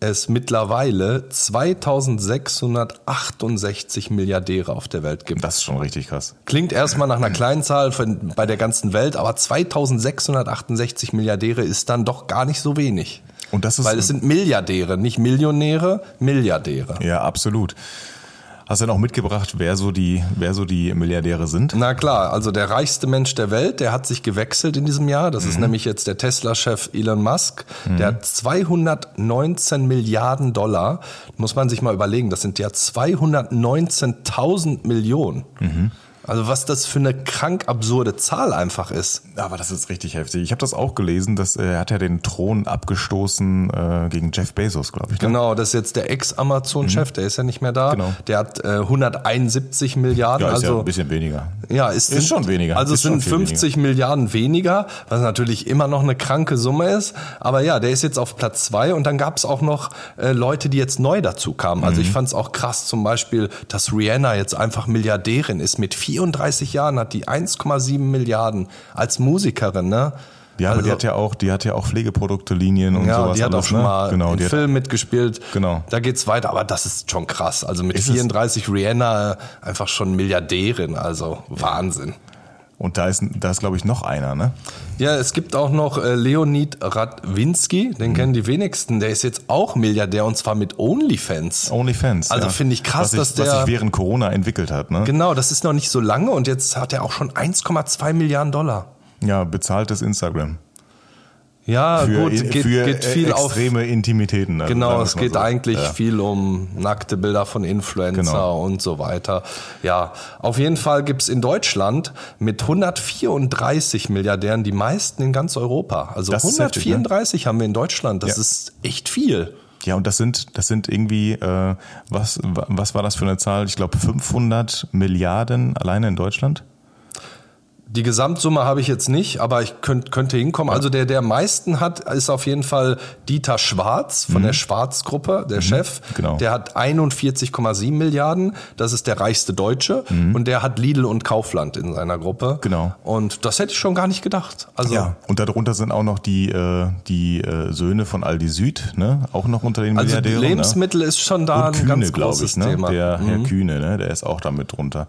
[0.00, 5.44] es mittlerweile 2668 Milliardäre auf der Welt gibt.
[5.44, 6.34] Das ist schon richtig krass.
[6.46, 11.90] Klingt erstmal nach einer kleinen Zahl von, bei der ganzen Welt, aber 2668 Milliardäre ist
[11.90, 13.22] dann doch gar nicht so wenig.
[13.52, 16.96] Und das ist Weil es sind Milliardäre, nicht Millionäre, Milliardäre.
[17.02, 17.76] ja absolut.
[18.68, 21.72] Hast du denn auch mitgebracht, wer so die, wer so die Milliardäre sind?
[21.74, 25.30] Na klar, also der reichste Mensch der Welt, der hat sich gewechselt in diesem Jahr.
[25.30, 27.64] Das ist nämlich jetzt der Tesla-Chef Elon Musk.
[27.98, 31.00] Der hat 219 Milliarden Dollar.
[31.38, 35.46] Muss man sich mal überlegen, das sind ja 219.000 Millionen.
[36.28, 39.22] Also was das für eine krank absurde Zahl einfach ist.
[39.36, 40.42] Aber das ist richtig heftig.
[40.42, 44.30] Ich habe das auch gelesen, dass äh, er hat ja den Thron abgestoßen äh, gegen
[44.32, 45.20] Jeff Bezos, glaube ich.
[45.20, 45.26] ne?
[45.28, 47.92] Genau, das ist jetzt der Ex-Amazon-Chef, der ist ja nicht mehr da.
[47.92, 48.12] Genau.
[48.26, 50.46] Der hat äh, 171 Milliarden.
[50.46, 51.48] Ja, ist ja also ein bisschen weniger.
[51.68, 52.76] Ja, es Ist schon weniger.
[52.76, 56.90] Also es Ist sind viel 50 Milliarden weniger, was natürlich immer noch eine kranke Summe
[56.90, 57.14] ist.
[57.40, 60.32] Aber ja, der ist jetzt auf Platz zwei und dann gab es auch noch äh,
[60.32, 61.84] Leute, die jetzt neu dazu kamen.
[61.84, 62.06] Also Mhm.
[62.06, 65.78] ich fand es auch krass, zum Beispiel, dass Rihanna jetzt einfach Milliardärin ist.
[65.78, 70.12] Mit 34 Jahren hat die 1,7 Milliarden als Musikerin, ne?
[70.58, 73.36] Ja, aber die Also- hat ja auch, die hat ja auch Pflegeprodukte-Linien und ja, sowas.
[73.36, 73.84] die hat alles, auch schon ne?
[73.84, 75.40] mal genau, einen die hat, Film mitgespielt.
[75.52, 75.84] Genau.
[75.88, 77.62] Da geht's weiter, aber das ist schon krass.
[77.62, 78.14] Also mit Ist es?
[78.14, 82.14] 34 Rihanna äh, einfach schon Milliardärin, also Wahnsinn.
[82.78, 84.52] Und da ist, da ist glaube ich noch einer, ne?
[84.98, 87.98] Ja, es gibt auch noch äh, Leonid Radwinski, Mhm.
[87.98, 89.00] den kennen die wenigsten.
[89.00, 91.70] Der ist jetzt auch Milliardär und zwar mit OnlyFans.
[91.72, 92.30] OnlyFans.
[92.30, 92.52] Also ja.
[92.52, 95.02] finde ich krass, was dass der- was sich während Corona entwickelt hat, ne?
[95.04, 98.52] Genau, das ist noch nicht so lange und jetzt hat er auch schon 1,2 Milliarden
[98.52, 98.86] Dollar.
[99.24, 100.58] Ja, bezahltes Instagram.
[101.68, 103.46] Ja, Für, gut, geht, für geht viel auf.
[103.52, 104.62] extreme Intimitäten.
[104.62, 105.38] also Genau, es geht so.
[105.38, 105.92] eigentlich Ja.
[105.92, 108.62] viel um nackte Bilder von Influencer Genau.
[108.64, 109.42] und so weiter.
[109.82, 116.12] Ja, auf jeden Fall gibt's in Deutschland mit 134 Milliardären die meisten in ganz Europa.
[116.14, 116.92] Also Das ist heftig, ne?
[116.94, 118.22] 134 haben wir in Deutschland.
[118.22, 118.40] Das Ja.
[118.40, 119.54] ist echt viel.
[119.84, 121.74] Ja, und das sind, das sind irgendwie, äh,
[122.10, 123.66] was, wa- was war das für eine Zahl?
[123.66, 126.64] Ich glaube 500 Milliarden alleine in Deutschland.
[127.90, 130.72] Die Gesamtsumme habe ich jetzt nicht, aber ich könnt, könnte hinkommen.
[130.72, 132.98] Also der, der am meisten hat, ist auf jeden Fall
[133.28, 136.00] Dieter Schwarz von der Schwarz-Gruppe, der Chef.
[136.00, 136.14] Mhm.
[136.14, 136.36] genau.
[136.36, 138.54] Der hat 41,7 Milliarden.
[138.76, 140.04] Das ist der reichste Deutsche.
[140.34, 142.54] Und der hat Lidl und Kaufland in seiner Gruppe.
[142.54, 142.60] Mhm.
[142.60, 142.94] Genau.
[143.04, 144.68] Und das hätte ich schon gar nicht gedacht.
[144.74, 145.16] Also Ja.
[145.26, 149.22] Und darunter sind auch noch die, äh, die äh, Söhne von Aldi Süd, ne?
[149.32, 150.42] Auch noch unter den also Milliardären.
[150.42, 151.62] Lebensmittel ist schon da ne?
[151.62, 152.66] Und ein Kühne, ganz großes ich, ne?
[152.66, 152.88] Thema.
[152.88, 152.92] Mhm.
[152.92, 153.96] Der Herr Kühne, ne?
[153.96, 155.08] Der ist auch da mit drunter.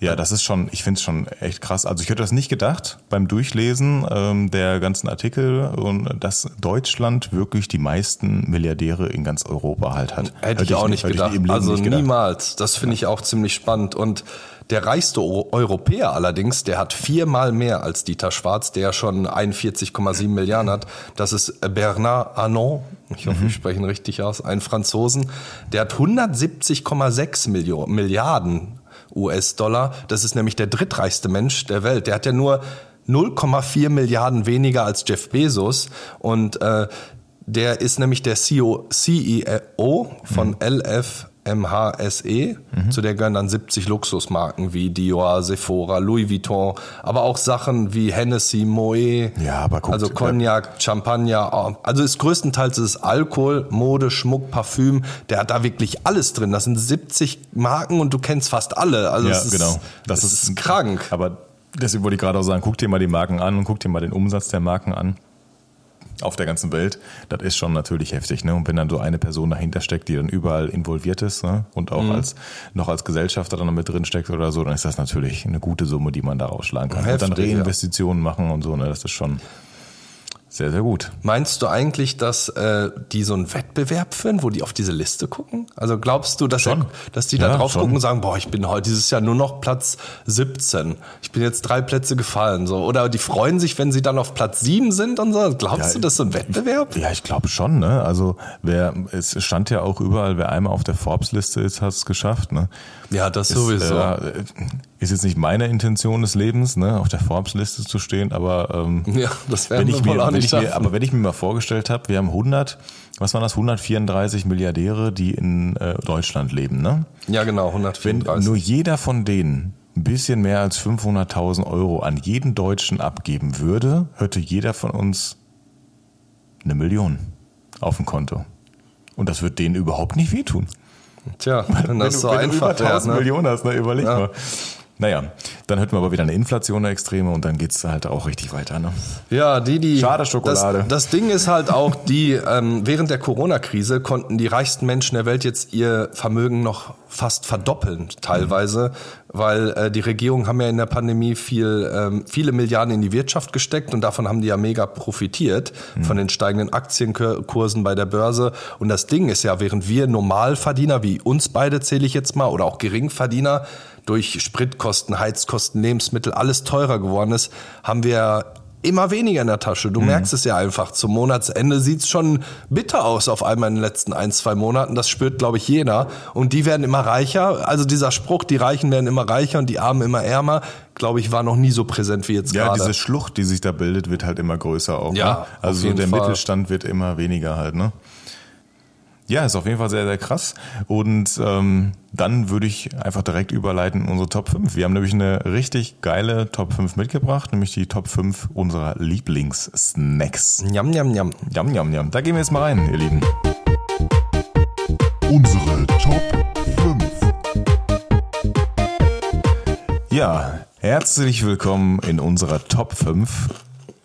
[0.00, 1.86] Ja, das ist schon, ich finde es schon echt krass.
[1.86, 7.32] Also ich hätte das nicht gedacht beim Durchlesen ähm, der ganzen Artikel und dass Deutschland
[7.32, 10.32] wirklich die meisten Milliardäre in ganz Europa halt hat.
[10.40, 11.50] Hätte ich auch nicht hätte ich gedacht.
[11.50, 12.00] also nicht gedacht.
[12.00, 12.56] niemals.
[12.56, 13.94] Das finde ich auch ziemlich spannend.
[13.94, 14.24] Und
[14.70, 20.26] der reichste Eu- Europäer allerdings, der hat viermal mehr als Dieter Schwarz, der schon 41,7
[20.28, 20.86] Milliarden hat.
[21.14, 22.80] Das ist Bernard Arnault.
[23.16, 23.46] Ich hoffe, Mhm.
[23.46, 24.40] ich spreche ihn richtig aus.
[24.40, 25.30] Ein Franzosen.
[25.72, 28.80] Der hat 170,6 Millio- Milliarden
[29.16, 29.94] US-Dollar.
[30.08, 32.06] Das ist nämlich der drittreichste Mensch der Welt.
[32.06, 32.60] Der hat ja nur
[33.08, 36.88] 0,4 Milliarden weniger als Jeff Bezos und äh,
[37.46, 40.56] der ist nämlich der CEO, CEO von mhm.
[40.60, 42.56] LF MHSE.
[42.74, 42.90] Mhm.
[42.90, 48.12] Zu der gehören dann 70 Luxusmarken wie Dior, Sephora, Louis Vuitton, aber auch Sachen wie
[48.12, 51.76] Hennessy, Moet, ja, aber guckt, also Cognac, Champagner.
[51.82, 55.04] Also ist größtenteils ist Alkohol, Mode, Schmuck, Parfüm.
[55.28, 56.52] Der hat da wirklich alles drin.
[56.52, 59.10] Das sind 70 Marken und du kennst fast alle.
[59.10, 59.78] Also ja, ist, genau.
[60.06, 61.06] Das, das ist, ist krank.
[61.10, 61.38] Aber
[61.80, 63.88] deswegen wollte ich gerade auch sagen, guck dir mal die Marken an und guck dir
[63.88, 65.16] mal den Umsatz der Marken an
[66.22, 66.98] auf der ganzen Welt,
[67.28, 68.44] das ist schon natürlich heftig.
[68.44, 68.54] Ne?
[68.54, 71.66] Und wenn dann so eine Person dahinter steckt, die dann überall involviert ist ne?
[71.74, 72.12] und auch mhm.
[72.12, 72.34] als
[72.74, 75.86] noch als Gesellschafter dann mit drin steckt oder so, dann ist das natürlich eine gute
[75.86, 77.04] Summe, die man da rausschlagen kann.
[77.04, 78.30] Heftig, und dann Reinvestitionen ja.
[78.30, 78.86] machen und so, ne?
[78.86, 79.40] das ist schon
[80.56, 81.12] sehr, sehr gut.
[81.22, 85.28] Meinst du eigentlich, dass äh, die so einen Wettbewerb führen, wo die auf diese Liste
[85.28, 85.66] gucken?
[85.76, 87.82] Also glaubst du, dass, er, dass die da ja, drauf schon.
[87.82, 90.96] gucken und sagen, boah, ich bin heute dieses Jahr nur noch Platz 17.
[91.20, 92.66] Ich bin jetzt drei Plätze gefallen.
[92.66, 92.78] So.
[92.86, 95.54] Oder die freuen sich, wenn sie dann auf Platz 7 sind und so.
[95.56, 96.96] Glaubst ja, du, das ist so ein Wettbewerb?
[96.96, 97.78] Ja, ich glaube schon.
[97.78, 98.02] Ne?
[98.02, 102.06] Also wer, es stand ja auch überall, wer einmal auf der Forbes-Liste ist, hat es
[102.06, 102.52] geschafft.
[102.52, 102.70] Ne?
[103.10, 103.96] Ja, das ist, sowieso.
[103.96, 104.44] Äh,
[104.98, 109.04] ist jetzt nicht meine Intention des Lebens, ne, auf der Forbes-Liste zu stehen, aber ähm,
[109.14, 111.32] ja, das wenn ich mir, auch nicht wenn ich mir, aber wenn ich mir mal
[111.32, 112.78] vorgestellt habe, wir haben 100,
[113.18, 117.04] was waren das, 134 Milliardäre, die in äh, Deutschland leben, ne?
[117.28, 118.44] Ja, genau, 134.
[118.44, 123.58] Wenn nur jeder von denen ein bisschen mehr als 500.000 Euro an jeden Deutschen abgeben
[123.58, 125.36] würde, hätte jeder von uns
[126.64, 127.18] eine Million
[127.80, 128.44] auf dem Konto.
[129.14, 130.66] Und das wird denen überhaupt nicht wehtun.
[131.38, 133.20] Tja, wenn das wenn so du, wenn einfach du über 1000 ne?
[133.20, 134.18] Millionen hast, ne, überleg ja.
[134.18, 134.30] mal.
[134.98, 135.24] Naja,
[135.66, 138.52] dann hätten wir aber wieder eine Inflation eine extreme und dann geht's halt auch richtig
[138.54, 138.78] weiter.
[138.78, 138.92] Ne?
[139.28, 139.98] Ja, die, die.
[139.98, 140.78] Schade Schokolade.
[140.78, 145.16] Das, das Ding ist halt auch, die ähm, während der Corona-Krise konnten die reichsten Menschen
[145.16, 149.38] der Welt jetzt ihr Vermögen noch fast verdoppeln, teilweise, mhm.
[149.38, 153.12] weil äh, die Regierungen haben ja in der Pandemie viel, ähm, viele Milliarden in die
[153.12, 156.04] Wirtschaft gesteckt und davon haben die ja mega profitiert mhm.
[156.04, 158.52] von den steigenden Aktienkursen bei der Börse.
[158.78, 162.48] Und das Ding ist ja, während wir Normalverdiener, wie uns beide zähle ich jetzt mal,
[162.48, 163.66] oder auch Geringverdiener,
[164.06, 169.90] durch Spritkosten, Heizkosten, Lebensmittel alles teurer geworden ist, haben wir immer weniger in der Tasche.
[169.90, 170.06] Du mhm.
[170.06, 170.92] merkst es ja einfach.
[170.92, 174.94] Zum Monatsende sieht's schon bitter aus auf einmal in den letzten ein, zwei Monaten.
[174.94, 176.06] Das spürt, glaube ich, jeder.
[176.34, 177.68] Und die werden immer reicher.
[177.68, 180.62] Also dieser Spruch, die Reichen werden immer reicher und die Armen immer ärmer,
[180.94, 182.78] glaube ich, war noch nie so präsent wie jetzt ja, gerade.
[182.78, 185.14] Ja, diese Schlucht, die sich da bildet, wird halt immer größer auch.
[185.14, 185.46] Ja, ne?
[185.62, 186.20] Also der Fall.
[186.20, 187.92] Mittelstand wird immer weniger halt, ne?
[189.28, 190.54] Ja, ist auf jeden Fall sehr, sehr krass.
[190.86, 194.76] Und ähm, dann würde ich einfach direkt überleiten in unsere Top 5.
[194.76, 200.62] Wir haben nämlich eine richtig geile Top 5 mitgebracht, nämlich die Top 5 unserer Lieblingssnacks.
[200.62, 201.30] Njam, njam, njam.
[201.50, 202.10] Njam, njam, njam.
[202.12, 203.20] Da gehen wir jetzt mal rein, ihr Lieben.
[205.28, 206.22] Unsere Top
[206.76, 207.04] 5.
[210.10, 213.48] Ja, herzlich willkommen in unserer Top 5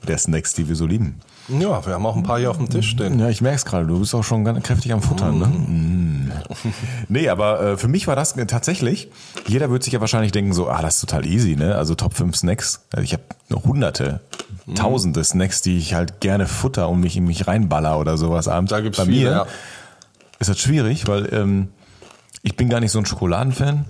[0.08, 1.20] der Snacks, die wir so lieben.
[1.60, 3.20] Ja, wir haben auch ein paar hier auf dem Tisch stehen.
[3.20, 5.40] Ja, ich merke es gerade, du bist auch schon ganz kräftig am Futtern.
[5.40, 5.46] Ne?
[5.48, 6.32] Mm.
[7.10, 9.10] nee, aber äh, für mich war das äh, tatsächlich,
[9.48, 11.76] jeder wird sich ja wahrscheinlich denken so, ah, das ist total easy, ne?
[11.76, 12.82] Also Top 5 Snacks.
[12.92, 13.24] Also ich habe
[13.64, 14.22] hunderte,
[14.66, 14.76] mm.
[14.76, 18.70] tausende Snacks, die ich halt gerne futter und mich in mich reinballer oder sowas abends.
[18.70, 19.46] Da gibt's Bei viele, mir ja.
[20.40, 21.70] ist das schwierig, weil ähm,
[22.44, 23.86] ich bin gar nicht so ein Schokoladenfan.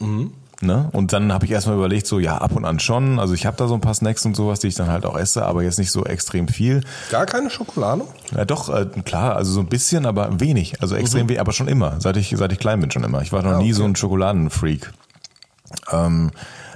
[0.00, 0.32] Mhm.
[0.64, 0.88] Ne?
[0.92, 3.18] Und dann habe ich erstmal überlegt, so ja, ab und an schon.
[3.20, 5.16] Also ich habe da so ein paar Snacks und sowas, die ich dann halt auch
[5.16, 6.82] esse, aber jetzt nicht so extrem viel.
[7.10, 8.04] Gar keine Schokolade?
[8.34, 10.80] Ja, doch, äh, klar, also so ein bisschen, aber wenig.
[10.82, 11.28] Also extrem mhm.
[11.30, 12.00] wenig, aber schon immer.
[12.00, 13.22] Seit ich, seit ich klein bin schon immer.
[13.22, 14.92] Ich war noch ah, nie so ein Schokoladenfreak.
[15.92, 16.30] Ähm,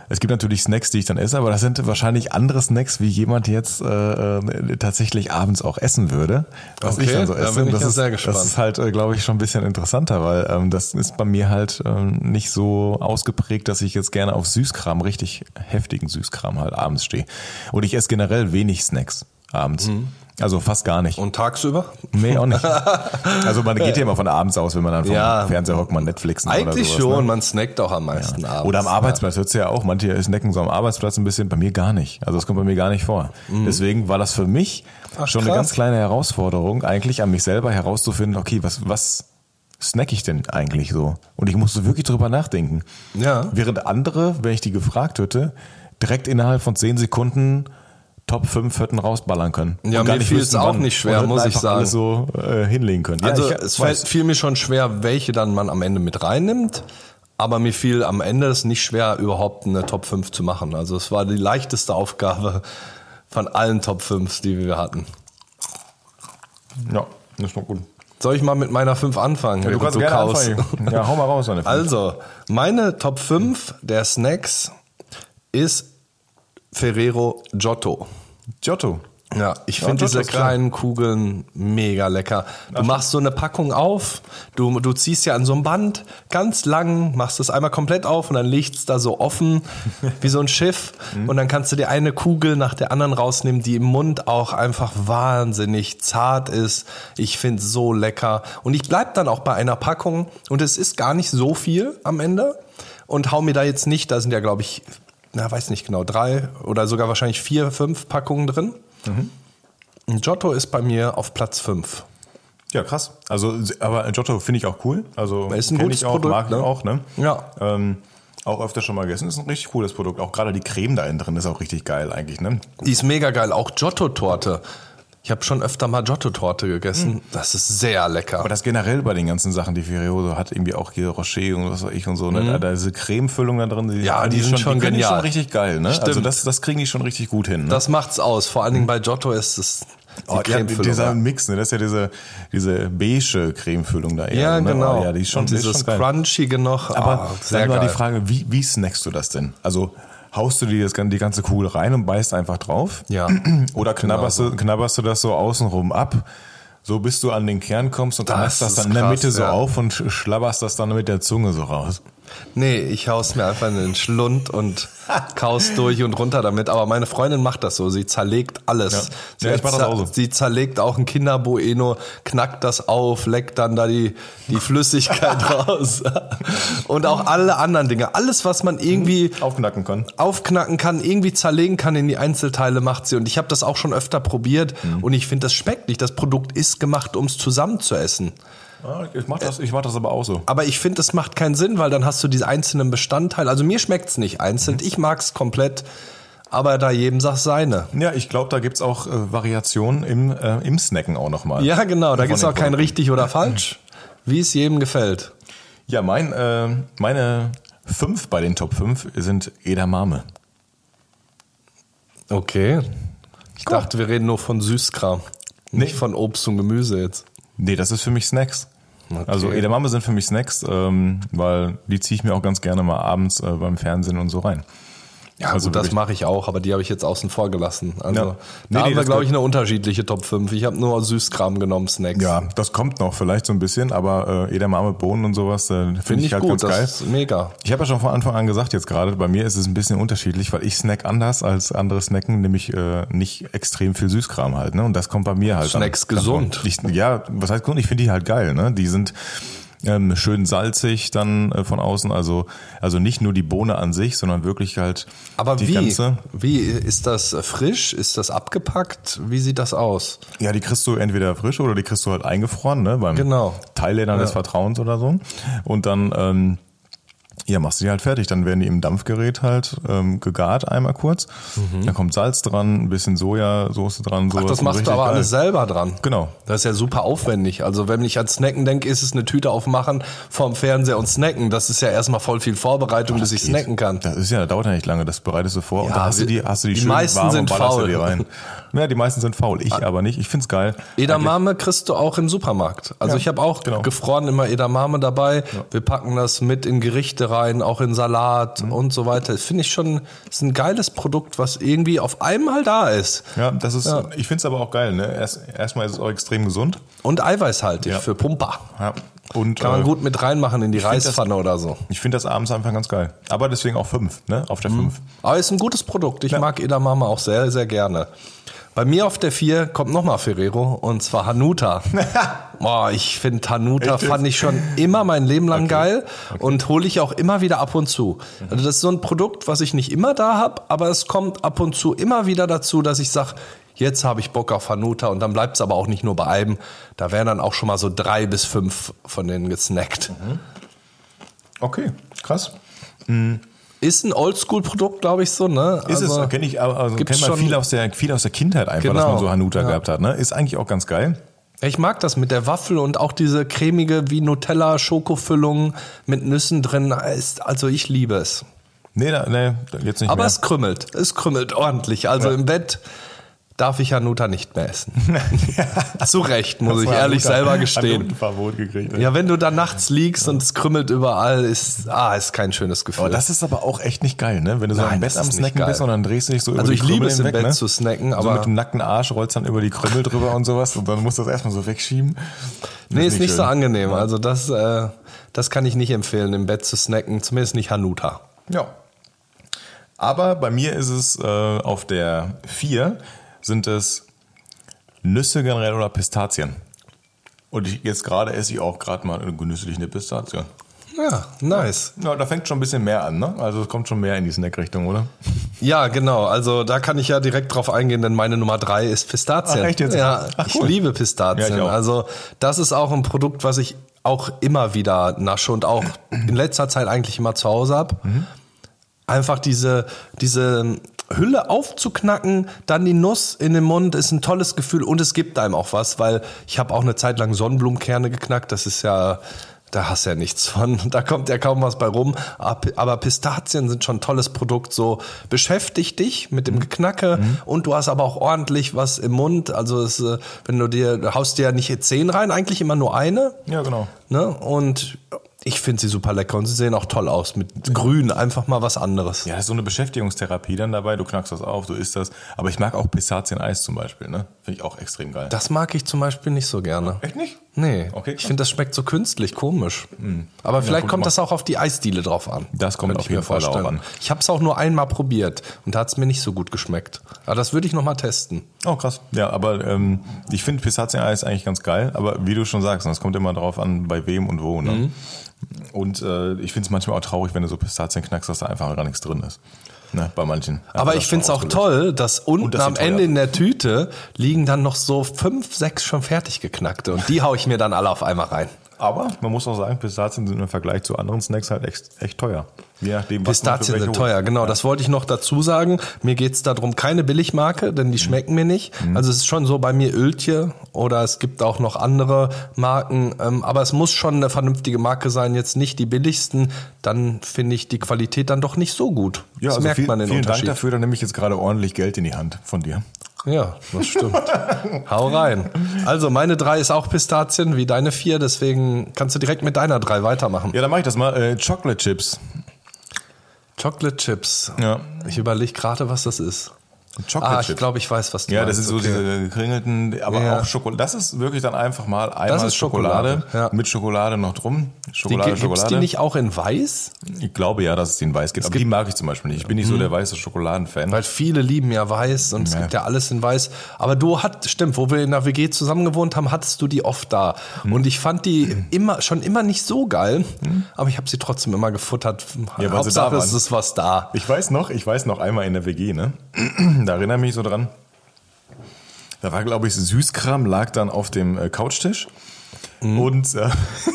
[0.08, 3.08] es gibt natürlich Snacks, die ich dann esse, aber das sind wahrscheinlich andere Snacks, wie
[3.08, 6.46] jemand jetzt äh, äh tatsächlich abends auch essen würde.
[6.80, 7.44] Was okay, ich dann so esse.
[7.44, 8.36] Da bin ich das, ist, sehr gespannt.
[8.36, 11.24] das ist halt, äh, glaube ich, schon ein bisschen interessanter, weil ähm, das ist bei
[11.24, 16.58] mir halt ähm, nicht so ausgeprägt, dass ich jetzt gerne auf Süßkram, richtig heftigen Süßkram
[16.58, 17.26] halt abends stehe.
[17.72, 19.88] Und ich esse generell wenig Snacks abends.
[19.88, 20.08] Mhm.
[20.40, 21.18] Also fast gar nicht.
[21.18, 21.86] Und tagsüber?
[22.12, 22.64] Nee, auch nicht.
[23.44, 25.92] Also man geht ja immer von abends aus, wenn man dann vom ja, Fernseher hockt,
[25.92, 27.22] man Netflixen Eigentlich sowas, schon, ne?
[27.22, 28.48] man snackt auch am meisten ja.
[28.48, 28.68] abends.
[28.68, 29.40] Oder am Arbeitsplatz, ja.
[29.40, 29.84] hört ja auch.
[29.84, 32.26] Manche snacken so am Arbeitsplatz ein bisschen, bei mir gar nicht.
[32.26, 33.30] Also das kommt bei mir gar nicht vor.
[33.48, 33.64] Mhm.
[33.64, 34.84] Deswegen war das für mich
[35.18, 35.50] Ach, schon krass.
[35.50, 39.28] eine ganz kleine Herausforderung, eigentlich an mich selber herauszufinden, okay, was, was
[39.80, 41.14] snack ich denn eigentlich so?
[41.36, 42.82] Und ich musste wirklich drüber nachdenken.
[43.14, 43.46] Ja.
[43.52, 45.52] Während andere, wenn ich die gefragt hätte,
[46.02, 47.64] direkt innerhalb von zehn Sekunden
[48.28, 49.78] Top 5 hätten rausballern können.
[49.82, 51.86] Ja, mir fiel es auch nicht schwer, muss ich sagen.
[51.86, 53.24] So äh, hinlegen können.
[53.24, 56.84] Also ja, es fällt, fiel mir schon schwer, welche dann man am Ende mit reinnimmt.
[57.38, 60.74] Aber mir fiel am Ende es nicht schwer, überhaupt eine Top 5 zu machen.
[60.74, 62.62] Also es war die leichteste Aufgabe
[63.28, 65.06] von allen Top 5, die wir hatten.
[66.92, 67.06] Ja,
[67.38, 67.78] das war gut.
[68.20, 69.64] Soll ich mal mit meiner 5 anfangen?
[69.64, 70.48] während kaust?
[70.48, 70.92] anfangen.
[70.92, 71.46] Ja, hau mal raus.
[71.46, 71.68] Deine fünf.
[71.68, 72.14] Also,
[72.48, 74.72] meine Top 5 der Snacks
[75.52, 75.97] ist
[76.72, 78.06] Ferrero Giotto.
[78.60, 79.00] Giotto.
[79.36, 82.46] Ja, ich finde diese kleinen Kugeln mega lecker.
[82.74, 84.22] Du machst so eine Packung auf,
[84.56, 88.30] du, du ziehst ja an so einem Band ganz lang, machst es einmal komplett auf
[88.30, 89.60] und dann liegt's da so offen
[90.22, 91.28] wie so ein Schiff Mhm.
[91.28, 94.54] und dann kannst du dir eine Kugel nach der anderen rausnehmen, die im Mund auch
[94.54, 96.86] einfach wahnsinnig zart ist.
[97.18, 100.96] Ich finde so lecker und ich bleib dann auch bei einer Packung und es ist
[100.96, 102.58] gar nicht so viel am Ende
[103.06, 104.82] und hau mir da jetzt nicht, da sind ja glaube ich,
[105.32, 108.74] na weiß nicht genau, drei oder sogar wahrscheinlich vier, fünf Packungen drin.
[110.06, 112.04] Und Giotto ist bei mir auf Platz 5.
[112.72, 113.12] Ja, krass.
[113.28, 115.04] Also, aber Giotto finde ich auch cool.
[115.16, 116.62] Also, Ist ein gutes ich auch, Produkt, mag ich ne?
[116.62, 117.00] auch, ne?
[117.16, 117.44] Ja.
[117.60, 117.98] Ähm,
[118.44, 119.28] auch öfter schon mal gegessen.
[119.28, 120.20] Ist ein richtig cooles Produkt.
[120.20, 122.60] Auch gerade die Creme da innen drin ist auch richtig geil eigentlich, ne?
[122.84, 123.52] Die ist mega geil.
[123.52, 124.62] Auch Giotto-Torte.
[125.24, 127.20] Ich habe schon öfter mal Giotto-Torte gegessen.
[127.32, 128.38] Das ist sehr lecker.
[128.40, 131.70] Aber das generell bei den ganzen Sachen, die Ferrero hat, irgendwie auch hier Rocher und
[131.70, 132.44] was weiß ich und so, ne?
[132.44, 134.04] Da, da diese Cremefüllung da drin, die, Mhm.
[134.04, 135.10] Ja, die sind schon die die genial.
[135.10, 135.88] schon richtig geil, ne?
[135.90, 136.24] Also Stimmt.
[136.24, 137.68] das, das kriegen die schon richtig gut hin, ne?
[137.70, 138.46] das macht's aus.
[138.46, 141.56] Vor allen Dingen bei Giotto ist es die Oh, ja, dieser Mix, ne?
[141.56, 142.10] Das ist ja diese,
[142.52, 144.40] diese beige Cremefüllung da eher.
[144.40, 144.72] ja, ne?
[144.72, 145.00] genau.
[145.00, 145.96] Oh, ja, die ist schon, Und die ist dieses schon.
[145.96, 146.90] Crunchige noch.
[146.94, 147.88] Aber ah, sehr dann war geil.
[147.88, 149.52] die Frage, wie, wie snackst du das denn?
[149.62, 149.94] Also
[150.38, 153.04] haust du dir das, die ganze Kugel rein und beißt einfach drauf?
[153.08, 153.26] Ja.
[153.74, 156.16] Oder knabberst, Genau du, knabberst du das so außenrum ab,
[156.82, 158.94] so bis du an den Kern kommst und dann Das machst das ist dann in
[158.94, 159.50] der krass, Mitte so ja.
[159.50, 162.00] auf und sch- schlabberst das dann mit der Zunge so raus?
[162.54, 164.88] Nee, ich hau's mir einfach in den Schlund und
[165.36, 166.68] kaus durch und runter damit.
[166.68, 167.88] Aber meine Freundin macht das so.
[167.88, 168.92] Sie zerlegt alles.
[168.92, 169.00] Ja.
[169.38, 170.08] Sie, Ja, ich mach das auch so.
[170.10, 174.14] sie zerlegt auch ein Kinderbueno, knackt das auf, leckt dann da die,
[174.48, 176.02] die Flüssigkeit raus.
[176.88, 178.14] Und auch alle anderen Dinge.
[178.14, 180.06] Alles, was man irgendwie Aufknacken können.
[180.16, 183.16] aufknacken kann, irgendwie zerlegen kann in die Einzelteile, macht sie.
[183.16, 185.02] Und ich habe das auch schon öfter probiert Mhm.
[185.04, 186.02] und ich finde, das schmeckt nicht.
[186.02, 188.32] Das Produkt ist gemacht, um es zusammen zu essen.
[188.82, 190.42] Ja, ich mach das, ich mach das aber auch so.
[190.46, 193.50] Aber ich finde, das macht keinen Sinn, weil dann hast du diese einzelnen Bestandteile.
[193.50, 194.76] Also mir schmeckt's nicht einzeln.
[194.76, 194.86] Mhm.
[194.86, 195.84] Ich mag's komplett.
[196.50, 197.88] Aber da jedem sagt seine.
[197.92, 201.64] Ja, ich glaube, da gibt's auch äh, Variationen im, äh, im Snacken auch nochmal.
[201.64, 202.16] Ja, genau.
[202.16, 203.80] Da gibt's den auch kein richtig oder falsch.
[204.24, 205.32] Wie es jedem gefällt.
[205.86, 207.52] Ja, mein, äh, meine
[207.84, 210.24] fünf bei den Top 5 sind Edamame.
[212.30, 212.80] Okay.
[213.56, 215.20] Ich dachte, wir reden nur von Süßkram.
[215.72, 217.24] Nicht von Obst und Gemüse jetzt.
[217.58, 218.68] Nee, das ist für mich Snacks.
[219.10, 219.24] Okay.
[219.26, 222.82] Also Edamame sind für mich Snacks, ähm, weil die ziehe ich mir auch ganz gerne
[222.82, 224.64] mal abends äh, beim Fernsehen und so rein.
[225.40, 227.94] Ja, Also gut, das mache ich auch, aber die habe ich jetzt außen vor gelassen.
[228.00, 228.24] Also Ja.
[228.26, 228.36] da Nee,
[228.70, 230.50] nee, haben wir, das glaube ich, eine unterschiedliche Top 5.
[230.52, 232.20] Ich habe nur Süßkram genommen, Snacks.
[232.22, 235.74] Ja, das kommt noch vielleicht so ein bisschen, aber äh, Edamame, Bohnen und sowas äh,
[235.84, 236.84] finde Finde ich, ich halt gut, ganz das geil.
[236.84, 237.52] ist mega.
[237.62, 239.74] Ich habe ja schon von Anfang an gesagt, jetzt gerade bei mir ist es ein
[239.74, 244.56] bisschen unterschiedlich, weil ich snack anders als andere snacken, nämlich äh, nicht extrem viel Süßkram
[244.56, 244.82] halt, ne?
[244.82, 245.72] Und das kommt bei mir halt.
[245.72, 246.60] dann Snackst ganz gesund.
[246.64, 247.78] Ich, ja, was heißt gesund?
[247.78, 248.72] Ich finde die halt geil, ne?
[248.72, 249.14] Die sind
[249.84, 252.46] ähm, schön salzig dann äh, von außen, also
[252.80, 255.74] also nicht nur die Bohne an sich, sondern wirklich halt Aber die wie?
[255.74, 256.18] ganze.
[256.32, 257.92] Wie ist das frisch?
[257.92, 259.20] Ist das abgepackt?
[259.28, 260.18] Wie sieht das aus?
[260.40, 262.98] Ja, die kriegst du entweder frisch oder die kriegst du halt eingefroren, ne?
[262.98, 263.54] Beim Genau.
[263.74, 265.18] Teillädern des Vertrauens oder so.
[265.64, 266.58] Und dann ähm,
[267.46, 268.26] ja, machst du die halt fertig.
[268.26, 271.26] Dann werden die im Dampfgerät halt ähm, gegart einmal kurz.
[271.84, 274.24] Dann kommt Salz dran, ein bisschen Sojasauce dran.
[274.24, 274.30] Mhm.
[274.30, 275.14] Ach, sowas das und machst du aber geil.
[275.14, 275.94] alles selber dran.
[276.02, 276.28] Genau.
[276.46, 277.64] Das ist ja super aufwendig.
[277.64, 281.50] Also wenn ich an Snacken denke, ist es eine Tüte aufmachen vorm Fernseher und snacken.
[281.50, 283.50] Das ist ja erstmal voll viel Vorbereitung, bis ich geht.
[283.50, 284.00] snacken kann.
[284.00, 286.04] Das ist ja, das dauert ja nicht lange, das bereitest du vor und Ja, da
[286.06, 287.88] hast du die, hast du die, die schön meisten warm sind und faul.
[287.88, 288.24] die rein.
[288.74, 290.18] Ja, die meisten sind faul, ich aber nicht.
[290.18, 290.74] Ich find's geil.
[290.98, 292.94] Edamame kriegst du auch im Supermarkt.
[292.98, 293.80] Also Ja, ich habe auch genau.
[293.80, 295.42] gefroren immer Edamame dabei.
[295.70, 298.72] Wir packen das mit in Gerichte rein, auch in Salat Mhm.
[298.72, 299.32] und so weiter.
[299.32, 303.24] Das finde ich schon, ist ein geiles Produkt, was irgendwie auf einmal da ist.
[303.36, 305.12] Ja, das ist, ich find's aber auch geil, ne?
[305.14, 306.78] Erst, erstmal ist es auch extrem gesund.
[307.02, 307.98] Und eiweißhaltig Ja.
[308.00, 308.58] für Pumper.
[308.78, 308.94] Ja.
[309.34, 311.76] Und Kann man äh, gut mit reinmachen in die find das- Reispfanne oder so.
[311.90, 313.12] Ich finde das abends einfach ganz geil.
[313.28, 314.44] Aber deswegen auch fünf, ne?
[314.48, 315.00] Auf der fünf.
[315.22, 316.24] Aber ist ein gutes Produkt.
[316.24, 318.06] Ich mag Edamame auch sehr, sehr gerne.
[318.78, 321.82] Bei mir auf der 4 kommt nochmal Ferrero und zwar Hanuta.
[322.60, 326.04] Boah, ich finde Hanuta Echt fand ich schon immer mein Leben lang geil
[326.38, 328.18] und hole ich auch immer wieder ab und zu.
[328.48, 331.44] Also das ist so ein Produkt, was ich nicht immer da habe, aber es kommt
[331.44, 333.34] ab und zu immer wieder dazu, dass ich sage,
[333.74, 336.28] jetzt habe ich Bock auf Hanuta und dann bleibt es aber auch nicht nur bei
[336.28, 336.56] einem.
[336.96, 340.12] Da werden dann auch schon mal so drei bis fünf von denen gesnackt.
[341.58, 341.90] Okay,
[342.22, 342.52] krass.
[343.80, 345.82] Ist ein Oldschool-Produkt, glaube ich so, ne?
[345.86, 348.30] Ist Also- es, kenne ich, also kennt man schon- viel aus der, viel aus der
[348.32, 349.68] Kindheit einfach, dass Genau, man so Hanuta ja.
[349.68, 350.14] gehabt hat, ne?
[350.14, 351.16] Ist eigentlich auch ganz geil.
[351.60, 355.74] Ich mag das mit der Waffel und auch diese cremige wie Nutella Schokofüllung
[356.06, 356.92] mit Nüssen drin.
[357.16, 358.44] Ist, also ich liebe es.
[358.94, 359.52] Nee, nee,
[359.84, 360.26] jetzt nicht Aber mehr.
[360.26, 360.94] es krümmelt.
[360.94, 362.08] Es krümmelt ordentlich.
[362.08, 362.34] Also Ja.
[362.34, 362.80] im Bett
[363.58, 364.92] darf ich Hanuta nicht mehr essen.
[366.06, 368.02] Zu Recht, muss ich Hast du ehrlich Hanuta- selber gestehen.
[368.04, 368.92] Hanuta-Verbot gekriegt.
[368.94, 369.02] ey.
[369.02, 372.84] Ja, wenn du da nachts liegst und es krümmelt überall, ist, ah, ist kein schönes
[372.86, 373.04] Gefühl.
[373.04, 374.60] Aber das ist aber auch echt nicht geil, ne?
[374.62, 376.32] Wenn du so Nein, im Bett das am nicht Snacken bist und dann drehst du
[376.32, 377.50] dich so über Also die ich liebe es im Bett ne?
[377.50, 380.44] zu snacken, so aber mit dem nackten Arsch rollst dann über die Krümmel drüber und
[380.44, 382.16] sowas und dann musst du das erstmal so wegschieben.
[382.90, 383.46] nee, ist nicht so schön.
[383.50, 383.92] angenehm.
[383.92, 384.88] Also das, äh,
[385.32, 388.20] das kann ich nicht empfehlen, im Bett zu snacken, zumindest nicht Hanuta.
[388.50, 388.68] Ja.
[389.96, 392.98] Aber bei mir ist es äh, auf der 4
[393.48, 394.06] sind es
[395.02, 396.54] Nüsse generell oder Pistazien.
[397.50, 400.44] Und ich, jetzt gerade esse ich auch gerade mal genüsslich eine Pistazie.
[400.96, 401.94] Ja, nice.
[402.02, 403.34] Ja, da fängt schon ein bisschen mehr an, ne?
[403.38, 405.06] Also es kommt schon mehr in die Snack-Richtung, oder?
[405.60, 406.26] Ja, genau.
[406.26, 409.60] Also da kann ich ja direkt drauf eingehen, denn meine Nummer drei ist Pistazien.
[409.62, 409.94] Ach, echt jetzt?
[409.94, 410.66] Ja, Ach, ich cool.
[410.66, 411.56] liebe Pistazien.
[411.56, 412.04] Ja, ich also
[412.40, 416.68] das ist auch ein Produkt, was ich auch immer wieder nasche und auch in letzter
[416.68, 418.04] Zeit eigentlich immer zu Hause hab.
[418.04, 418.26] Mhm.
[419.08, 419.86] Einfach diese,
[420.20, 420.78] diese
[421.10, 425.38] Hülle aufzuknacken, dann die Nuss in den Mund, ist ein tolles Gefühl und es gibt
[425.38, 428.52] einem auch was, weil ich habe auch eine Zeit lang Sonnenblumenkerne geknackt.
[428.52, 429.20] Das ist ja,
[429.70, 430.78] da hast du ja nichts von.
[430.90, 432.14] Da kommt ja kaum was bei rum.
[432.38, 434.72] Aber Pistazien sind schon ein tolles Produkt.
[434.72, 439.50] So beschäftig dich mit dem Geknacke und du hast aber auch ordentlich was im Mund.
[439.50, 442.76] Also es, äh, wenn du dir, du haust dir ja nicht zehn rein, eigentlich immer
[442.76, 443.34] nur eine.
[443.46, 443.88] Ja, genau.
[444.10, 444.28] Ne?
[444.28, 444.98] Und
[445.44, 448.60] ich finde sie super lecker und sie sehen auch toll aus mit Grün, einfach mal
[448.60, 449.24] was anderes.
[449.24, 450.96] Ja, das ist so eine Beschäftigungstherapie dann dabei.
[450.96, 452.10] Du knackst das auf, du isst das.
[452.36, 454.26] Aber ich mag auch Pistazien-Eis zum Beispiel, ne?
[454.42, 455.28] Finde ich auch extrem geil.
[455.30, 456.96] Das mag ich zum Beispiel nicht so gerne.
[457.02, 457.38] Echt nicht?
[457.58, 459.88] Nee, Okay, ich finde, das schmeckt so künstlich, komisch.
[460.44, 461.06] Aber vielleicht gut kommt gemacht.
[461.06, 462.46] das auch auf die Eisdiele drauf an.
[462.52, 463.80] Das kommt auf jeden Fall auch an.
[464.00, 466.50] Ich habe es auch nur einmal probiert und da hat es mir nicht so gut
[466.50, 467.00] geschmeckt.
[467.26, 468.42] Aber das würde ich noch mal testen.
[468.64, 469.00] Oh, krass.
[469.10, 471.90] Ja, aber ähm, ich finde Pistazien-Eis eigentlich ganz geil.
[471.94, 474.62] Aber wie du schon sagst, das kommt immer drauf an, bei wem und wo.
[474.62, 474.70] Ne?
[474.70, 474.92] Mhm.
[475.72, 478.46] Und äh, ich finde es manchmal auch traurig, wenn du so Pistazien knackst, dass da
[478.46, 479.40] einfach gar nichts drin ist.
[479.92, 480.10] Ne?
[480.14, 480.60] Bei manchen.
[480.72, 483.90] Aber ich finde es auch toll, dass unten dass sie am Ende in der Tüte
[484.16, 487.72] liegen dann noch so fünf, sechs schon fertig geknackte und die hau ich mir dann
[487.72, 488.48] alle auf einmal rein.
[488.78, 492.16] Aber man muss auch sagen, Pistazien sind im Vergleich zu anderen Snacks halt echt, echt
[492.18, 492.46] teuer.
[492.80, 494.46] Je nachdem, was Pistazien sind teuer, genau.
[494.46, 495.80] Das wollte ich noch dazu sagen.
[496.02, 497.92] Mir geht's darum, keine Billigmarke, denn Mhm.
[497.92, 498.72] die schmecken mir nicht.
[498.94, 503.16] Also es ist schon so bei mir Öltje oder es gibt auch noch andere Marken.
[503.20, 506.52] Ähm, aber es muss schon eine vernünftige Marke sein, jetzt nicht die billigsten.
[506.80, 509.24] Dann finde ich die Qualität dann doch nicht so gut.
[509.40, 510.48] Ja, das also merkt viel, man den vielen Dank Unterschied.
[510.48, 512.82] dafür, dann nehme ich jetzt gerade ordentlich Geld in die Hand von dir.
[513.24, 514.14] Ja, das stimmt.
[514.90, 515.50] Hau rein.
[515.86, 518.18] Also meine drei ist auch Pistazien, wie deine vier.
[518.18, 520.52] Deswegen kannst du direkt mit deiner drei weitermachen.
[520.54, 521.16] Ja, dann mache ich das mal.
[521.16, 522.20] Äh, Chocolate Chips.
[523.60, 524.52] Chocolate Chips.
[524.60, 524.80] Ja.
[525.06, 526.52] Ich überlege gerade, was das ist.
[527.10, 528.58] Chocolate Ah, ich glaube, ich weiß, was du Ja, meinst.
[528.58, 528.98] das sind so Okay.
[528.98, 530.40] diese gekringelten, aber Ja.
[530.40, 530.76] auch Schokolade.
[530.78, 533.50] Das ist wirklich dann einfach mal einmal ist Schokolade, Schokolade, ja.
[533.52, 534.70] mit Schokolade noch drum.
[534.88, 535.78] Die, Schokolade, die Schokolade.
[535.78, 536.92] nicht auch in weiß?
[537.20, 538.46] Ich glaube ja, dass es den weiß gibt.
[538.46, 539.42] Aber die mag ich zum Beispiel nicht.
[539.42, 540.90] Ich bin nicht so der weiße Schokoladenfan.
[540.90, 542.60] Weil viele lieben ja weiß und es Ja.
[542.60, 543.50] gibt ja alles in weiß.
[543.78, 546.84] Aber du hat, stimmt, wo wir in der WG zusammen gewohnt haben, hattest du die
[546.84, 547.34] oft da.
[547.64, 547.72] Mhm.
[547.74, 550.24] Und ich fand die immer, schon immer nicht so geil,
[550.74, 552.24] aber ich habe sie trotzdem immer gefuttert.
[552.58, 554.10] Ja, Hauptsache, es ist was da.
[554.14, 556.12] Ich weiß noch, ich weiß noch einmal in der WG, ne?
[556.88, 557.68] Da erinnere ich mich so dran.
[559.20, 562.08] Da war, glaube ich, Süßkram, lag dann auf dem äh, Couchtisch.
[562.80, 562.98] Mhm.
[562.98, 563.50] Und äh,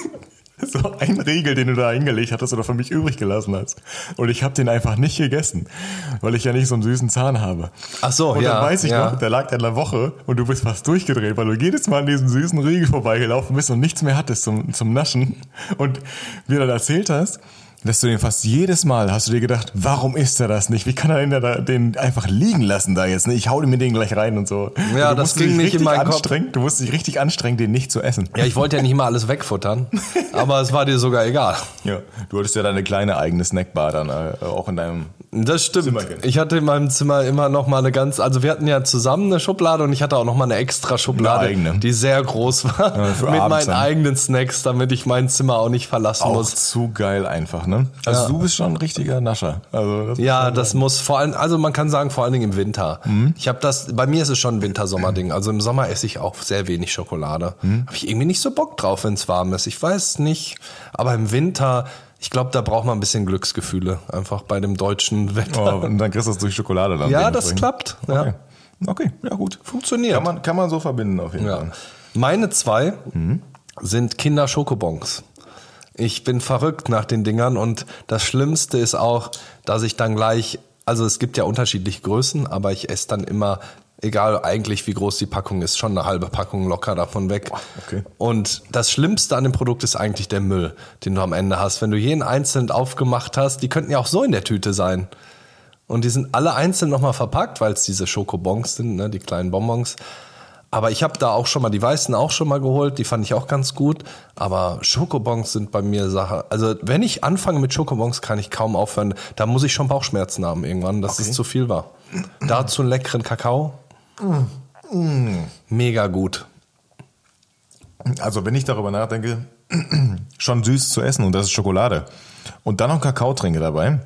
[0.64, 3.82] so ein Riegel, den du da hingelegt hattest oder von mich übrig gelassen hast.
[4.16, 5.66] Und ich habe den einfach nicht gegessen,
[6.22, 7.72] weil ich ja nicht so einen süßen Zahn habe.
[8.02, 9.10] Ach so, und ja, dann weiß ich ja.
[9.10, 11.88] noch, der lag da in der Woche und du bist fast durchgedreht, weil du jedes
[11.88, 15.38] Mal an diesem süßen Riegel vorbeigelaufen bist und nichts mehr hattest zum, zum Naschen.
[15.80, 16.00] Und
[16.46, 17.40] wie du dann erzählt hast,
[17.84, 20.86] dass du den fast jedes Mal hast du dir gedacht, warum isst er das nicht?
[20.86, 23.28] Wie kann er denn da, den einfach liegen lassen da jetzt?
[23.28, 23.34] Ne?
[23.34, 24.72] Ich hau mir den gleich rein und so.
[24.98, 26.22] Ja, und das ging nicht in meinen Kopf.
[26.52, 28.30] Du musst dich richtig anstrengen, den nicht zu essen.
[28.36, 29.88] Ja, ich wollte ja nicht immer alles wegfuttern,
[30.34, 31.56] aber es war dir sogar egal.
[31.84, 35.06] Ja, du hattest ja deine kleine eigene Snackbar dann äh, auch in deinem.
[35.36, 35.86] Das stimmt.
[35.86, 36.18] Zimmerchen.
[36.22, 39.26] Ich hatte in meinem Zimmer immer noch mal eine ganz, also wir hatten ja zusammen
[39.32, 42.66] eine Schublade und ich hatte auch noch mal eine extra Schublade, Eine die sehr groß
[42.66, 43.76] war, Ja, mit meinen dann.
[43.76, 46.70] eigenen Snacks, damit ich mein Zimmer auch nicht verlassen Auch muss.
[46.70, 47.73] zu geil einfach, ne?
[48.06, 48.28] Also Ja.
[48.28, 49.62] du bist schon ein richtiger Nascher.
[49.72, 52.56] Also das Ja, das muss vor allem, also man kann sagen, vor allen Dingen im
[52.56, 53.00] Winter.
[53.06, 53.34] Mhm.
[53.38, 55.32] Ich habe das, bei mir ist es schon ein Winter-Sommer-Ding.
[55.32, 57.56] Also im Sommer esse ich auch sehr wenig Schokolade.
[57.62, 57.86] Mhm.
[57.88, 59.68] Habe ich irgendwie nicht so Bock drauf, wenn es warm ist.
[59.68, 60.58] Ich weiß nicht,
[60.94, 61.86] aber im Winter,
[62.20, 65.78] ich glaube, da braucht man ein bisschen Glücksgefühle, einfach bei dem deutschen Wetter.
[65.82, 67.10] Oh, und dann kriegst du es durch Schokolade dann.
[67.10, 67.60] ja, das dementsprechend.
[67.60, 67.98] klappt.
[68.08, 68.22] Ja.
[68.22, 68.34] Okay.
[69.06, 69.60] okay, ja gut.
[69.64, 70.16] Funktioniert.
[70.16, 71.58] Kann man, kann man so verbinden auf jeden Ja.
[71.58, 71.72] Fall.
[72.16, 72.94] Meine zwei
[73.82, 75.24] sind Kinder-Schokobons.
[75.96, 79.32] Ich bin verrückt nach den Dingern und das Schlimmste ist auch,
[79.66, 83.60] dass ich dann gleich, also es gibt ja unterschiedliche Größen, aber ich esse dann immer,
[84.02, 87.52] egal eigentlich wie groß die Packung ist, schon eine halbe Packung locker davon weg.
[87.78, 88.04] okay.
[88.18, 90.76] Und das Schlimmste an dem Produkt ist eigentlich der Müll,
[91.06, 91.82] den du am Ende hast.
[91.82, 95.08] Wenn du jeden einzeln aufgemacht hast, die könnten ja auch so in der Tüte sein.
[95.86, 99.52] Und die sind alle einzeln nochmal verpackt, weil es diese Schokobons sind, ne, die kleinen
[99.52, 99.96] Bonbons.
[100.74, 103.24] Aber ich habe da auch schon mal die weißen auch schon mal geholt, die fand
[103.24, 104.04] ich auch ganz gut.
[104.36, 106.46] Aber Schokobons sind bei mir Sache.
[106.50, 109.14] Also wenn ich anfange mit Schokobons, kann ich kaum aufhören.
[109.36, 111.30] Da muss ich schon Bauchschmerzen haben irgendwann, dass Okay.
[111.30, 111.92] es zu viel war.
[112.48, 113.74] Dazu einen leckeren Kakao.
[115.70, 116.46] Mega gut.
[118.20, 119.46] Also wenn ich darüber nachdenke,
[120.40, 122.06] schon süß zu essen und das ist Schokolade.
[122.64, 124.00] Und dann noch Kakao trinke dabei,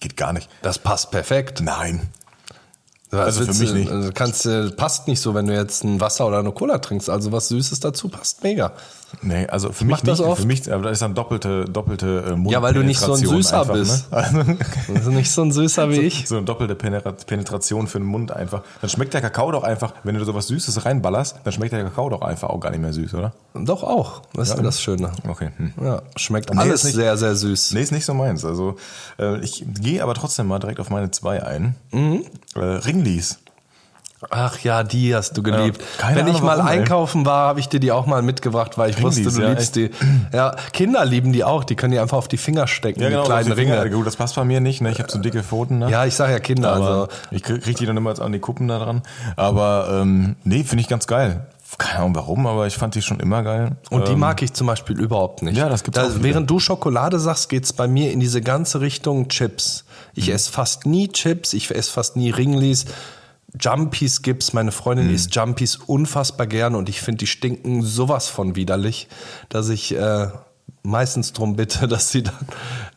[0.00, 0.50] geht gar nicht.
[0.62, 1.60] Das passt perfekt.
[1.62, 2.08] Nein.
[3.12, 3.90] Was Also für mich du- nicht.
[3.90, 7.10] Also kannst, du- passt nicht so, wenn du jetzt ein Wasser oder eine Cola trinkst.
[7.10, 8.72] Also was Süßes dazu passt mega.
[9.20, 10.28] Nee, also für mich das nicht.
[10.28, 10.40] oft.
[10.40, 13.18] Für mich, aber da ist dann doppelte, doppelte äh, Ja, weil du nicht so ein
[13.18, 14.10] Süßer einfach, bist.
[14.10, 14.16] Ne?
[14.16, 14.38] Also,
[14.94, 16.26] Also nicht so ein Süßer wie ich.
[16.28, 18.62] so eine doppelte Penetra- Penetration für den Mund einfach.
[18.80, 22.08] Dann schmeckt der Kakao doch einfach, wenn du sowas Süßes reinballerst, dann schmeckt der Kakao
[22.08, 23.32] doch einfach auch gar nicht mehr süß, oder?
[23.54, 24.22] Doch auch.
[24.34, 25.12] Das ist ja das Schöne.
[25.28, 25.50] Okay.
[25.56, 25.72] Hm.
[25.82, 27.72] Ja, schmeckt Nee, alles nicht- sehr, sehr süß.
[27.74, 28.44] Nee, ist nicht so meins.
[28.44, 28.76] Also
[29.18, 31.76] äh, ich gehe aber trotzdem mal direkt auf meine zwei ein.
[31.92, 32.24] Mhm.
[32.54, 33.38] Äh, Ringlis.
[34.30, 35.82] Ach ja, die hast du geliebt.
[36.00, 38.78] Ja, Wenn ich Ahnung, mal warum, einkaufen war, habe ich dir die auch mal mitgebracht,
[38.78, 39.90] weil ich Ringlis, wusste, du ja, liebst die.
[40.32, 41.64] Ja, Kinder lieben die auch.
[41.64, 43.82] Die können die einfach auf die Finger stecken, die kleinen auf die Finger.
[43.82, 43.96] Ringe.
[43.96, 44.80] Gut, das passt bei mir nicht.
[44.80, 44.92] Ne?
[44.92, 45.78] Ich habe so dicke Pfoten.
[45.80, 45.90] Ne?
[45.90, 46.72] Ja, ich sag ja Kinder.
[46.72, 49.02] aber Also ich krieg, krieg die dann immer jetzt an die Kuppen da dran.
[49.36, 51.46] Aber ähm, nee, finde ich ganz geil.
[51.78, 53.72] Keine Ahnung warum, aber ich fand die schon immer geil.
[53.90, 55.56] Und die ähm, mag ich zum Beispiel überhaupt nicht.
[55.56, 56.22] Ja, das gibt's auch viele.
[56.22, 59.84] Während du Schokolade sagst, geht's bei mir in diese ganze Richtung Chips.
[60.14, 60.34] Ich Mhm.
[60.34, 62.84] esse fast nie Chips, ich esse fast nie Ringlis.
[63.60, 64.52] Jumpies gibt's.
[64.52, 65.14] Meine Freundin Mhm.
[65.14, 69.08] isst Jumpies unfassbar gern und ich finde, die stinken sowas von widerlich,
[69.48, 70.28] dass ich äh,
[70.82, 72.34] meistens drum bitte, dass sie dann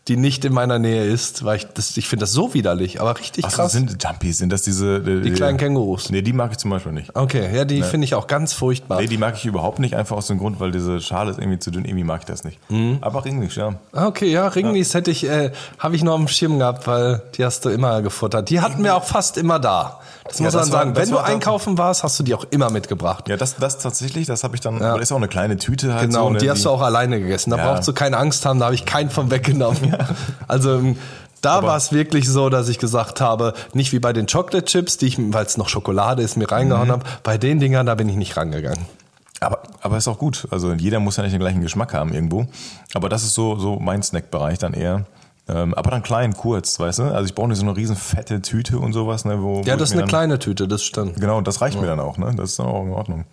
[0.08, 3.18] die nicht in meiner Nähe ist, weil ich das, ich finde das so widerlich, aber
[3.20, 3.72] richtig Was krass.
[3.72, 4.38] sind Jumpies?
[4.38, 6.12] Sind das diese äh, die kleinen Kängurus.
[6.12, 7.16] Nee, die mag ich zum Beispiel nicht.
[7.16, 9.02] Okay, ja, die finde ich auch ganz furchtbar.
[9.02, 11.58] Nee, die mag ich überhaupt nicht, einfach aus dem Grund, weil diese Schale ist irgendwie
[11.58, 12.60] zu dünn, irgendwie mag ich das nicht.
[12.70, 13.00] Mhm.
[13.02, 13.74] Aber Ringlis, ja.
[13.94, 17.44] Ah, Okay, ja, Ringlis hätte ich, äh, habe ich noch dem Schirm gehabt, weil die
[17.44, 18.52] hast du immer gefuttert.
[18.52, 20.00] Die hatten wir auch fast immer da.
[20.26, 20.94] Das Ja, muss man war- sagen.
[20.94, 23.28] das Wenn du war einkaufen warst, hast du die auch immer mitgebracht.
[23.28, 25.94] Ja, das, das tatsächlich, das habe ich dann, aber das ist auch eine kleine Tüte
[25.96, 26.26] halt Genau, so.
[26.28, 27.50] und ne, die hast du auch alleine gegessen.
[27.52, 27.64] Da Ja.
[27.76, 29.96] Brauchst du keine Angst haben, da habe ich keinen von weggenommen.
[30.48, 30.98] Also ähm,
[31.42, 34.98] da war es wirklich so, dass ich gesagt habe, nicht wie bei den Chocolate Chips,
[34.98, 36.54] die ich, weil es noch Schokolade ist, mir Mhm.
[36.54, 37.04] reingehauen habe.
[37.24, 38.86] Bei den Dingern, da bin ich nicht rangegangen.
[39.42, 40.48] Aber, aber ist auch gut.
[40.50, 42.48] Also jeder muss ja nicht den gleichen Geschmack haben irgendwo.
[42.96, 45.06] Aber das ist so, so mein Snackbereich dann eher.
[45.48, 47.04] Ähm, aber dann klein, kurz, weißt du?
[47.04, 49.42] Also ich brauche nicht so eine riesen fette Tüte und sowas, ne?
[49.44, 51.20] Wo, wo Ja, ich das ist eine dann, kleine Tüte, das stimmt.
[51.22, 52.34] Genau, das reicht mir dann auch, ne?
[52.36, 53.26] Das ist dann auch in Ordnung.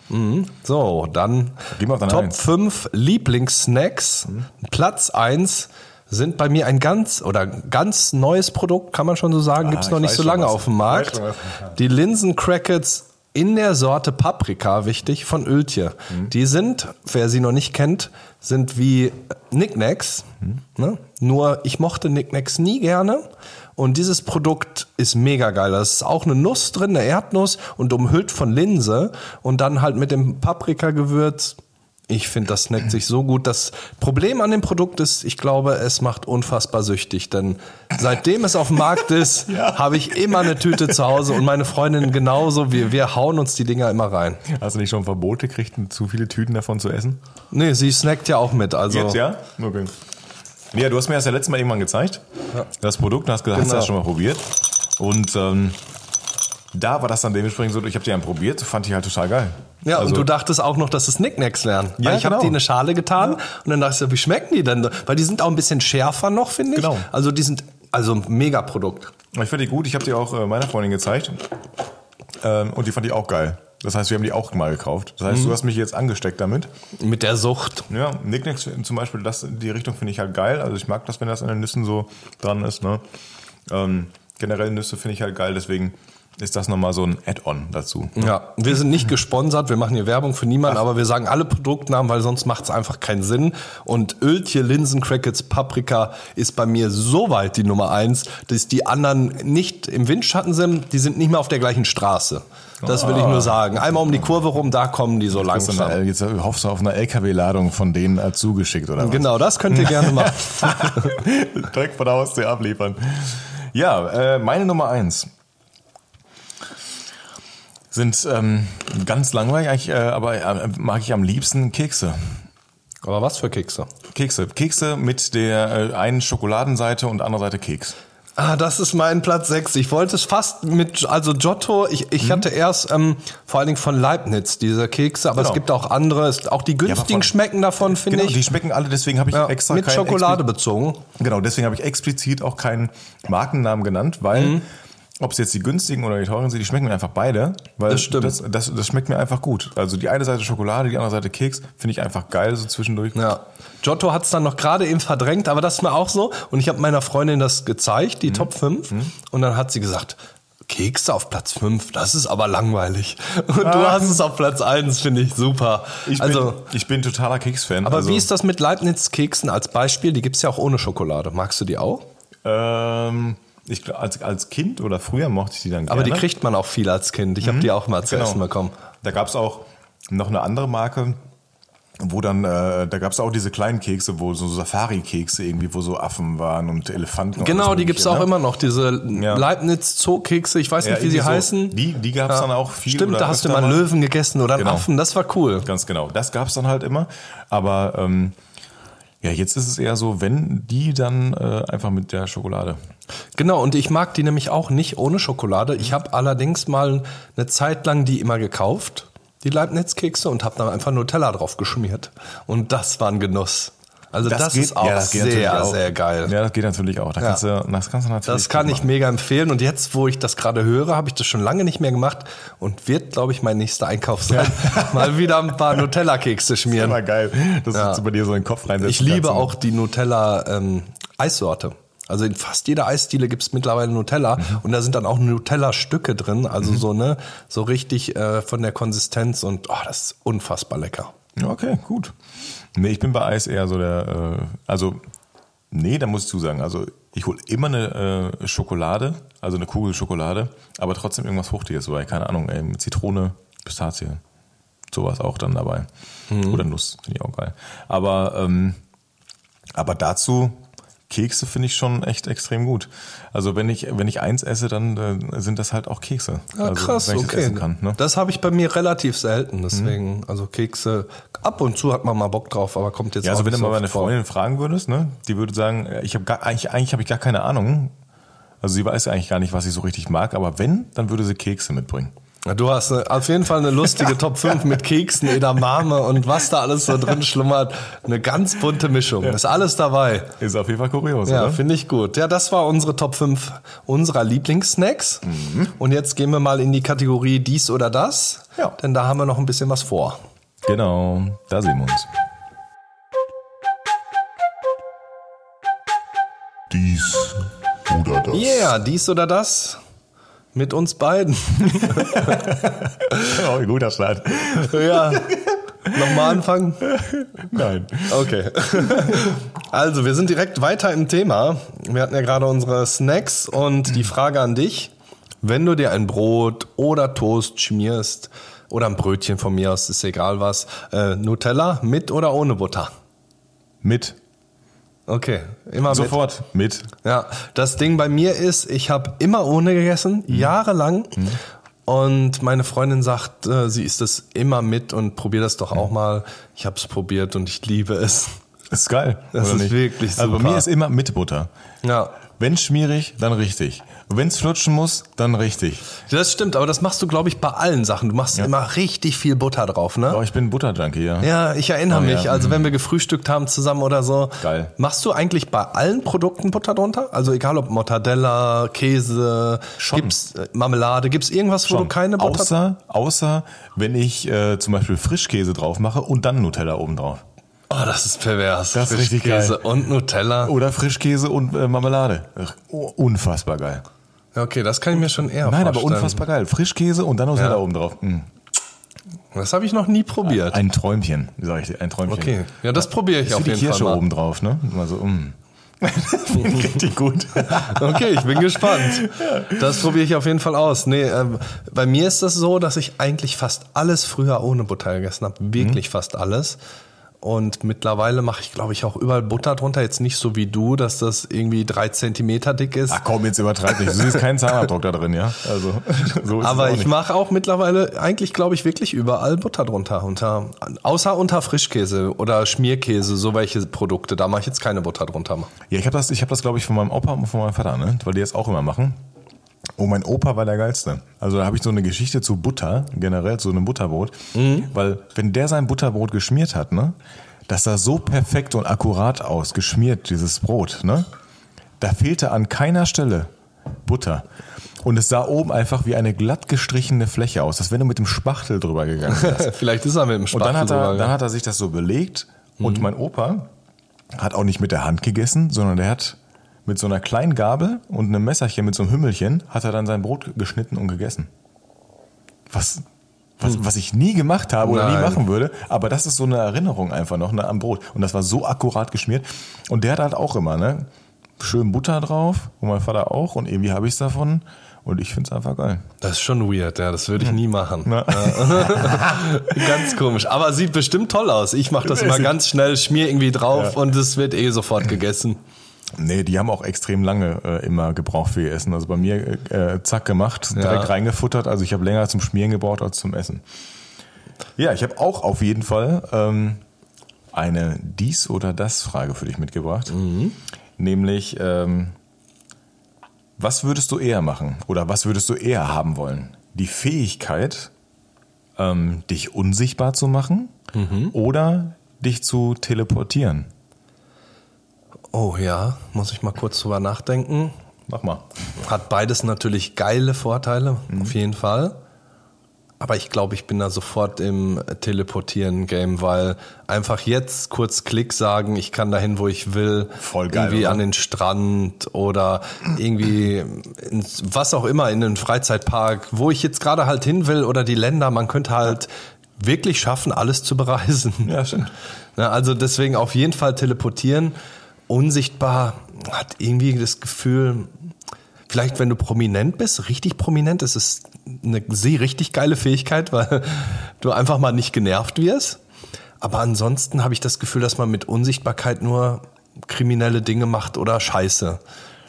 [0.62, 2.38] So, dann Top Eins.
[2.42, 4.28] 5 Lieblingssnacks.
[4.70, 5.68] Platz 1
[6.06, 9.86] sind bei mir ein ganz oder ganz neues Produkt, kann man schon so sagen, gibt's
[9.88, 10.52] Ah, noch ich nicht weiß so lange was.
[10.52, 11.20] auf dem Markt.
[11.78, 15.94] Die Linsen Crackets in der Sorte Paprika, wichtig, von Öltje.
[16.10, 16.30] Mhm.
[16.30, 18.10] Die sind, wer sie noch nicht kennt,
[18.40, 19.12] sind wie
[19.50, 20.24] Knickknacks.
[20.40, 20.58] Mhm.
[20.76, 20.98] Ne?
[21.20, 23.20] Nur ich mochte Knickknacks nie gerne.
[23.74, 25.70] Und dieses Produkt ist mega geil.
[25.70, 29.12] Da ist auch eine Nuss drin, eine Erdnuss und umhüllt von Linse.
[29.40, 31.56] Und dann halt mit dem Paprikagewürz.
[32.08, 33.46] Ich finde, das snackt sich so gut.
[33.46, 37.30] Das Problem an dem Produkt ist, ich glaube, es macht unfassbar süchtig.
[37.30, 37.56] Denn
[37.98, 41.64] seitdem es auf dem Markt ist, habe ich immer eine Tüte zu Hause und meine
[41.64, 42.70] Freundin genauso.
[42.72, 44.36] Wir, wir hauen uns die Dinger immer rein.
[44.60, 47.18] Hast du nicht schon Verbote gekriegt, zu viele Tüten davon zu essen?
[47.50, 48.74] Nee, sie snackt ja auch mit.
[48.74, 49.36] Also Jetzt, ja?
[49.62, 49.84] Okay.
[50.74, 52.20] Ja, du hast mir das ja letztes Mal irgendwann gezeigt.
[52.80, 53.78] Das Produkt, hast gesagt, hast du Genau.
[53.78, 54.36] das schon mal probiert.
[54.98, 55.70] Und ähm,
[56.74, 59.28] da war das dann dementsprechend so, ich habe die dann probiert, fand ich halt total
[59.28, 59.50] geil.
[59.84, 61.90] Ja, Also- und du dachtest auch noch, dass es Knickknacks wären.
[61.98, 62.40] Ja, Weil ich habe genau.
[62.42, 64.88] die in eine Schale getan und dann dachte ich, wie schmecken die denn?
[65.06, 66.82] Weil die sind auch ein bisschen schärfer noch, finde ich.
[66.82, 66.96] Genau.
[67.10, 69.12] Also die sind also ein Megaprodukt.
[69.40, 71.30] Ich fand die gut, ich habe die auch äh, meiner Freundin gezeigt.
[72.44, 73.58] Ähm, und die fand die auch geil.
[73.82, 75.14] Das heißt, wir haben die auch mal gekauft.
[75.18, 76.68] Das heißt, du hast mich jetzt angesteckt damit.
[77.00, 77.82] Mit der Sucht.
[77.90, 80.60] Ja, Nicknacks zum Beispiel, das, die Richtung finde ich halt geil.
[80.60, 82.08] Also ich mag das, wenn das an den Nüssen so
[82.40, 82.84] dran ist.
[82.84, 83.00] Ne?
[83.72, 84.06] Ähm,
[84.38, 85.94] generell Nüsse finde ich halt geil, deswegen
[86.40, 88.10] ist das nochmal so ein Add-on dazu.
[88.14, 91.44] Ja, wir sind nicht gesponsert, wir machen hier Werbung für niemanden, aber wir sagen alle
[91.44, 93.52] Produktnamen, weil sonst macht es einfach keinen Sinn.
[93.84, 98.86] Und Öltje, Linsen, Crackets, Paprika ist bei mir so weit die Nummer eins, dass die
[98.86, 102.42] anderen nicht im Windschatten sind, die sind nicht mehr auf der gleichen Straße.
[102.84, 103.78] Das will ich nur sagen.
[103.78, 105.78] Einmal um die Kurve rum, da kommen die so langsam.
[105.80, 109.10] eine, jetzt hoffst du auf eine LKW-Ladung von denen äh, zugeschickt, oder was?
[109.10, 110.32] Genau, das könnt ihr gerne machen.
[111.74, 112.96] Direkt von der Haustür abliefern.
[113.72, 115.28] Ja, äh, meine Nummer eins
[117.92, 118.66] sind ähm,
[119.06, 122.14] ganz langweilig, eigentlich, äh, aber äh, mag ich am liebsten Kekse.
[123.04, 123.86] Aber was für Kekse?
[124.14, 124.46] Kekse.
[124.46, 127.94] Kekse mit der äh, einen Schokoladenseite und anderer Seite Keks.
[128.34, 129.76] Ah, das ist mein Platz 6.
[129.76, 133.76] Ich wollte es fast mit, also Giotto, ich, ich hatte erst ähm, vor allen Dingen
[133.76, 135.50] von Leibniz diese Kekse, aber Genau.
[135.50, 138.34] es gibt auch andere, es- auch die günstigen von- schmecken davon, finde Genau, ich.
[138.34, 140.96] die schmecken alle, deswegen habe ich ja, extra mit kein Schokolade bezogen.
[141.18, 142.88] Genau, deswegen habe ich explizit auch keinen
[143.28, 144.62] Markennamen genannt, weil Mhm.
[145.22, 147.54] Ob es jetzt die günstigen oder die teuren sind, die schmecken mir einfach beide.
[147.78, 148.24] Weil Das stimmt.
[148.24, 149.70] Das, das, das schmeckt mir einfach gut.
[149.76, 153.14] Also die eine Seite Schokolade, die andere Seite Keks, finde ich einfach geil so zwischendurch.
[153.14, 153.40] Ja.
[153.82, 156.32] Giotto hat es dann noch gerade eben verdrängt, aber das ist mir auch so.
[156.50, 158.34] Und ich habe meiner Freundin das gezeigt, die Mhm.
[158.34, 158.92] Top 5.
[159.30, 160.16] Und dann hat sie gesagt,
[160.68, 163.16] Kekse auf Platz 5, das ist aber langweilig.
[163.46, 163.92] Und du Ah.
[163.92, 165.84] hast es auf Platz 1, finde ich super.
[166.06, 167.84] Ich also, bin, ich bin totaler Keks-Fan.
[167.86, 170.12] aber also, wie ist das mit Leibniz-Keksen als Beispiel?
[170.12, 171.30] Die gibt's ja auch ohne Schokolade.
[171.30, 172.02] Magst du die auch?
[172.44, 173.36] Ähm,
[173.66, 176.14] ich, als, als Kind oder früher mochte ich die dann Aber gerne.
[176.14, 177.38] die kriegt man auch viel als Kind.
[177.38, 178.28] Ich habe die auch mal zu Genau.
[178.28, 178.70] essen bekommen.
[179.02, 179.60] Da gab es auch
[180.10, 181.14] noch eine andere Marke,
[182.00, 185.80] wo dann, äh, da gab es auch diese kleinen Kekse, wo so Safari-Kekse irgendwie, wo
[185.82, 187.40] so Affen waren und Elefanten.
[187.40, 188.24] und Genau, alles die gibt's Mögliche, auch ne?
[188.36, 189.36] immer noch, diese Ja.
[189.36, 191.24] Leibniz-Zoo-Kekse, ich weiß Ja, nicht, wie sie so.
[191.26, 191.70] heißen.
[191.70, 192.94] Die, die gab es dann auch viel.
[192.94, 194.74] Stimmt, da hast du mal einen Löwen gegessen oder einen Genau.
[194.74, 195.60] Affen, das war cool.
[195.60, 196.08] Ganz genau.
[196.08, 197.06] Das gab es dann halt immer.
[197.50, 198.32] Aber ähm,
[199.22, 202.76] ja, jetzt ist es eher so, wenn die dann äh, einfach mit der Schokolade.
[203.36, 205.76] Genau, und ich mag die nämlich auch nicht ohne Schokolade.
[205.76, 207.04] Ich habe allerdings mal
[207.36, 209.12] eine Zeit lang die immer gekauft,
[209.44, 212.10] die Leibniz-Kekse, und habe dann einfach Nutella drauf geschmiert.
[212.46, 213.72] Und das war ein Genuss.
[214.12, 215.72] Also das, ist auch ja, das geht sehr, auch.
[215.72, 216.26] sehr geil.
[216.30, 217.14] Ja, das geht natürlich auch.
[217.14, 217.28] Da Ja.
[217.28, 218.42] kannst du, das kannst du natürlich.
[218.42, 218.86] Das kann ich machen.
[218.86, 219.50] mega empfehlen.
[219.50, 222.18] Und jetzt, wo ich das gerade höre, habe ich das schon lange nicht mehr gemacht
[222.58, 224.46] und wird, glaube ich, mein nächster Einkauf sein.
[224.92, 226.90] Mal wieder ein paar Nutella-Kekse schmieren.
[226.90, 227.30] Immer geil.
[227.64, 227.92] Das Ja.
[227.92, 228.84] ist bei dir so in den Kopf rein.
[228.86, 231.72] Ich liebe auch die Nutella-Eissorte.
[232.08, 234.58] also in fast jeder Eisdiele gibt's mittlerweile Nutella Mhm.
[234.64, 237.16] und da sind dann auch Nutella-Stücke drin, also so ne,
[237.48, 241.14] so richtig äh, von der Konsistenz und oh, das ist unfassbar lecker.
[241.40, 242.12] Okay, gut.
[242.76, 245.00] Nee, ich bin bei Eis eher so der, äh, also,
[245.70, 246.60] nee, da muss ich zusagen.
[246.60, 251.86] Also, ich hole immer eine äh, Schokolade, also eine Kugel Schokolade, aber trotzdem irgendwas Fruchtiges
[251.86, 252.04] dabei.
[252.04, 254.08] Keine Ahnung, ey, Zitrone, Pistazie.
[254.94, 255.86] Sowas auch dann dabei.
[256.52, 257.54] Oder Nuss, finde ich auch geil.
[257.88, 258.74] Aber, ähm,
[259.74, 260.52] aber dazu,
[261.12, 262.88] Kekse finde ich schon echt extrem gut.
[263.34, 266.40] Also wenn ich, wenn ich eins esse, dann äh, sind das halt auch Kekse.
[266.56, 267.42] Ja, also, krass, wenn ich das okay.
[267.42, 267.76] essen kann.
[267.82, 267.92] Ne?
[267.96, 271.06] Das habe ich bei mir relativ selten, deswegen, also Kekse,
[271.42, 273.58] ab und zu hat man mal Bock drauf, aber kommt jetzt Ja, also wenn du
[273.58, 274.04] mal meine vor.
[274.04, 277.42] Freundin fragen würdest, ne, die würde sagen, ich habe eigentlich, eigentlich habe ich gar keine
[277.42, 277.90] Ahnung.
[278.62, 281.10] Also sie weiß ja eigentlich gar nicht, was ich so richtig mag, aber wenn, dann
[281.10, 282.12] würde sie Kekse mitbringen.
[282.44, 286.26] Ja, Du hast eine, auf jeden Fall eine lustige Top 5 mit Keksen, Edamame und
[286.26, 287.72] was da alles so drin schlummert.
[288.02, 289.22] Eine ganz bunte Mischung.
[289.22, 290.24] Ist alles dabei.
[290.40, 292.16] Ist auf jeden Fall kurios, Ja, finde ich gut.
[292.16, 293.52] Ja, das war unsere Top 5
[293.86, 295.20] unserer Lieblingssnacks.
[295.78, 298.48] Und jetzt gehen wir mal in die Kategorie dies oder das.
[298.58, 298.70] Ja.
[298.82, 300.18] Denn da haben wir noch ein bisschen was vor.
[300.66, 302.06] Genau, da sehen wir uns.
[306.72, 307.16] Dies
[308.00, 308.34] oder das.
[308.34, 309.78] Yeah, dies oder das.
[310.54, 311.36] Mit uns beiden.
[313.48, 314.22] Oh, guter Start.
[314.72, 315.12] ja.
[315.84, 316.74] Nochmal anfangen.
[317.50, 317.86] Nein.
[318.12, 318.50] Okay.
[319.70, 321.56] Also, wir sind direkt weiter im Thema.
[321.88, 324.92] Wir hatten ja gerade unsere Snacks und die Frage an dich.
[325.40, 328.30] Wenn du dir ein Brot oder Toast schmierst
[328.70, 332.90] oder ein Brötchen von mir aus, ist egal was, äh, Nutella mit oder ohne Butter?
[333.82, 334.14] Mit.
[335.12, 335.40] Okay,
[335.70, 335.96] immer mit.
[335.96, 336.42] Sofort.
[336.54, 336.80] Mit.
[337.04, 340.34] Ja, das Ding bei mir ist, ich habe immer ohne gegessen, Mhm.
[340.34, 341.04] jahrelang.
[341.84, 345.78] Und meine Freundin sagt, äh, sie isst es immer mit und probier das doch Mhm.
[345.78, 346.24] auch mal.
[346.56, 348.28] Ich habe es probiert und ich liebe es.
[348.70, 349.18] Ist geil.
[349.34, 349.70] Das ist nicht?
[349.72, 350.50] wirklich Also bei super.
[350.52, 351.50] mir ist immer mit Butter.
[351.82, 352.08] Ja,
[352.42, 353.84] Wenn schmierig, dann richtig.
[354.08, 355.78] Wenn es flutschen muss, dann richtig.
[356.10, 358.08] das stimmt, aber das machst du, glaube ich, bei allen Sachen.
[358.08, 360.12] Du machst immer richtig viel Butter drauf, ne?
[360.16, 361.22] Oh, ich bin Butterjunkie, ja.
[361.22, 362.16] Ja, ich erinnere Oh, ja.
[362.16, 364.28] mich, also wenn wir gefrühstückt haben zusammen oder so.
[364.42, 364.72] Geil.
[364.76, 367.10] Machst du eigentlich bei allen Produkten Butter drunter?
[367.14, 370.00] Also egal ob Mortadella, Käse, Schon.
[370.00, 373.44] gibt's äh, Marmelade, gibt's irgendwas, wo du keine Butter Außer, außer
[373.76, 377.24] wenn ich äh, zum Beispiel Frischkäse drauf mache und dann Nutella oben drauf.
[377.74, 378.72] Oh, das ist pervers.
[378.72, 379.72] Das ist richtig Frischkäse geil.
[379.72, 380.48] und Nutella.
[380.48, 382.24] Oder Frischkäse und äh, Marmelade.
[382.68, 383.82] Oh, unfassbar geil.
[384.34, 385.94] Okay, das kann ich mir schon eher Nein, aber vorstellen.
[385.94, 386.46] unfassbar geil.
[386.46, 387.56] Frischkäse und dann Nutella Ja.
[387.56, 387.96] oben drauf.
[388.02, 388.18] Mm.
[389.34, 390.54] Das habe ich noch nie probiert.
[390.54, 391.80] Ein Träumchen, sag ich dir.
[391.80, 392.18] Ein Träumchen.
[392.18, 393.96] Okay, ja, das probiere ich Ist auf die jeden Kirsche Fall mal.
[393.98, 394.58] oben drauf, ne?
[394.72, 395.32] Mal so, mm.
[396.44, 397.26] Richtig gut.
[397.80, 399.10] Okay, ich bin gespannt.
[399.60, 400.86] Das probiere ich auf jeden Fall aus.
[400.86, 401.38] Nee, ähm,
[401.72, 405.34] bei mir ist das so, dass ich eigentlich fast alles früher ohne Butter gegessen habe.
[405.40, 405.92] Wirklich Mhm.
[405.92, 406.58] fast alles.
[407.22, 409.80] Und mittlerweile mache ich, glaube ich, auch überall Butter drunter.
[409.80, 412.90] Jetzt nicht so wie du, dass das irgendwie drei Zentimeter dick ist.
[412.90, 413.92] Ach komm, jetzt übertreib nicht.
[413.92, 415.32] Du siehst keinen Zahnabdruck da drin, ja?
[415.48, 415.72] Also,
[416.24, 420.02] so ist Aber ich mache auch mittlerweile eigentlich, glaube ich, wirklich überall Butter drunter.
[420.02, 420.50] Unter,
[420.82, 424.16] außer unter Frischkäse oder Schmierkäse, so welche Produkte.
[424.16, 425.38] Da mache ich jetzt keine Butter drunter.
[425.70, 427.54] Ja, ich habe das, ich hab das glaube ich, von meinem Opa und von meinem
[427.54, 428.00] Vater, ne?
[428.02, 428.94] weil die das auch immer machen.
[429.76, 431.00] Oh, mein Opa war der geilste.
[431.18, 434.12] Also da habe ich so eine Geschichte zu Butter, generell zu einem Butterbrot.
[434.74, 436.92] Weil wenn der sein Butterbrot geschmiert hat, ne,
[437.48, 441.04] das sah so perfekt und akkurat aus, geschmiert, dieses Brot, ne?
[441.80, 443.26] Da fehlte an keiner Stelle
[443.86, 444.24] Butter.
[444.84, 447.98] Und es sah oben einfach wie eine glatt gestrichene Fläche aus, als wenn du mit
[447.98, 449.50] dem Spachtel drüber gegangen wärst.
[449.56, 451.42] Vielleicht ist er mit dem Und Spachtel dann hat, er, drüber dann hat er sich
[451.42, 452.26] das so belegt
[452.58, 452.82] und Mhm.
[452.82, 453.46] mein Opa
[454.18, 456.16] hat auch nicht mit der Hand gegessen, sondern der hat
[456.66, 459.86] mit so einer kleinen Gabel und einem Messerchen mit so einem Hümmelchen hat er dann
[459.86, 461.28] sein Brot geschnitten und gegessen.
[462.52, 462.82] Was,
[463.40, 465.00] was, was ich nie gemacht habe oder nie Hm.
[465.00, 465.10] Nein.
[465.10, 467.80] machen würde, aber das ist so eine Erinnerung einfach noch ne, am Brot.
[467.94, 469.24] Und das war so akkurat geschmiert.
[469.70, 470.86] Und der hat halt auch immer, ne?
[471.40, 474.42] Schön Butter drauf und mein Vater auch und irgendwie habe ich es davon
[474.84, 475.80] und ich finde es einfach geil.
[475.98, 477.84] Das ist schon weird, ja, das würde ich nie machen.
[479.66, 480.26] Ganz komisch.
[480.26, 481.52] Aber sieht bestimmt toll aus.
[481.54, 483.80] Ich mache das immer ganz schnell, schmier irgendwie drauf Ja.
[483.80, 485.36] und es wird eh sofort gegessen.
[485.98, 488.72] Nee, die haben auch extrem lange äh, immer gebraucht für ihr Essen.
[488.74, 490.88] Also bei mir äh, zack gemacht, direkt Ja.
[490.88, 491.46] reingefuttert.
[491.46, 493.40] Also ich habe länger zum Schmieren gebraucht als zum Essen.
[494.56, 496.56] Ja, ich habe auch auf jeden Fall ähm,
[497.32, 499.92] eine dies oder das Frage für dich mitgebracht.
[500.78, 501.88] Nämlich, ähm,
[503.38, 506.36] was würdest du eher machen oder was würdest du eher haben wollen?
[506.54, 507.70] Die Fähigkeit,
[508.58, 510.48] ähm, dich unsichtbar zu machen
[511.12, 513.46] oder dich zu teleportieren?
[515.12, 517.52] Oh ja, muss ich mal kurz drüber nachdenken.
[517.88, 518.18] Mach mal.
[518.68, 521.74] Hat beides natürlich geile Vorteile, auf jeden Fall.
[522.78, 526.36] Aber ich glaube, ich bin da sofort im Teleportieren-Game, weil
[526.66, 529.88] einfach jetzt kurz Klick sagen, ich kann dahin, wo ich will.
[530.00, 530.70] Voll geil, Irgendwie oder?
[530.72, 532.40] an den Strand oder
[532.78, 533.44] irgendwie
[533.88, 537.62] ins, was auch immer, in den Freizeitpark, wo ich jetzt gerade halt hin will oder
[537.62, 538.10] die Länder.
[538.10, 538.88] Man könnte halt
[539.38, 541.12] wirklich schaffen, alles zu bereisen.
[541.28, 541.70] Ja, stimmt.
[542.16, 544.32] Also deswegen auf jeden Fall teleportieren.
[544.92, 545.80] Unsichtbar
[546.10, 547.66] hat irgendwie das Gefühl,
[548.46, 551.04] vielleicht wenn du prominent bist, richtig prominent, ist es
[551.42, 553.42] eine sehr richtig geile Fähigkeit, weil
[554.02, 555.60] du einfach mal nicht genervt wirst.
[556.20, 559.22] Aber ansonsten habe ich das Gefühl, dass man mit Unsichtbarkeit nur
[559.66, 561.58] kriminelle Dinge macht oder Scheiße.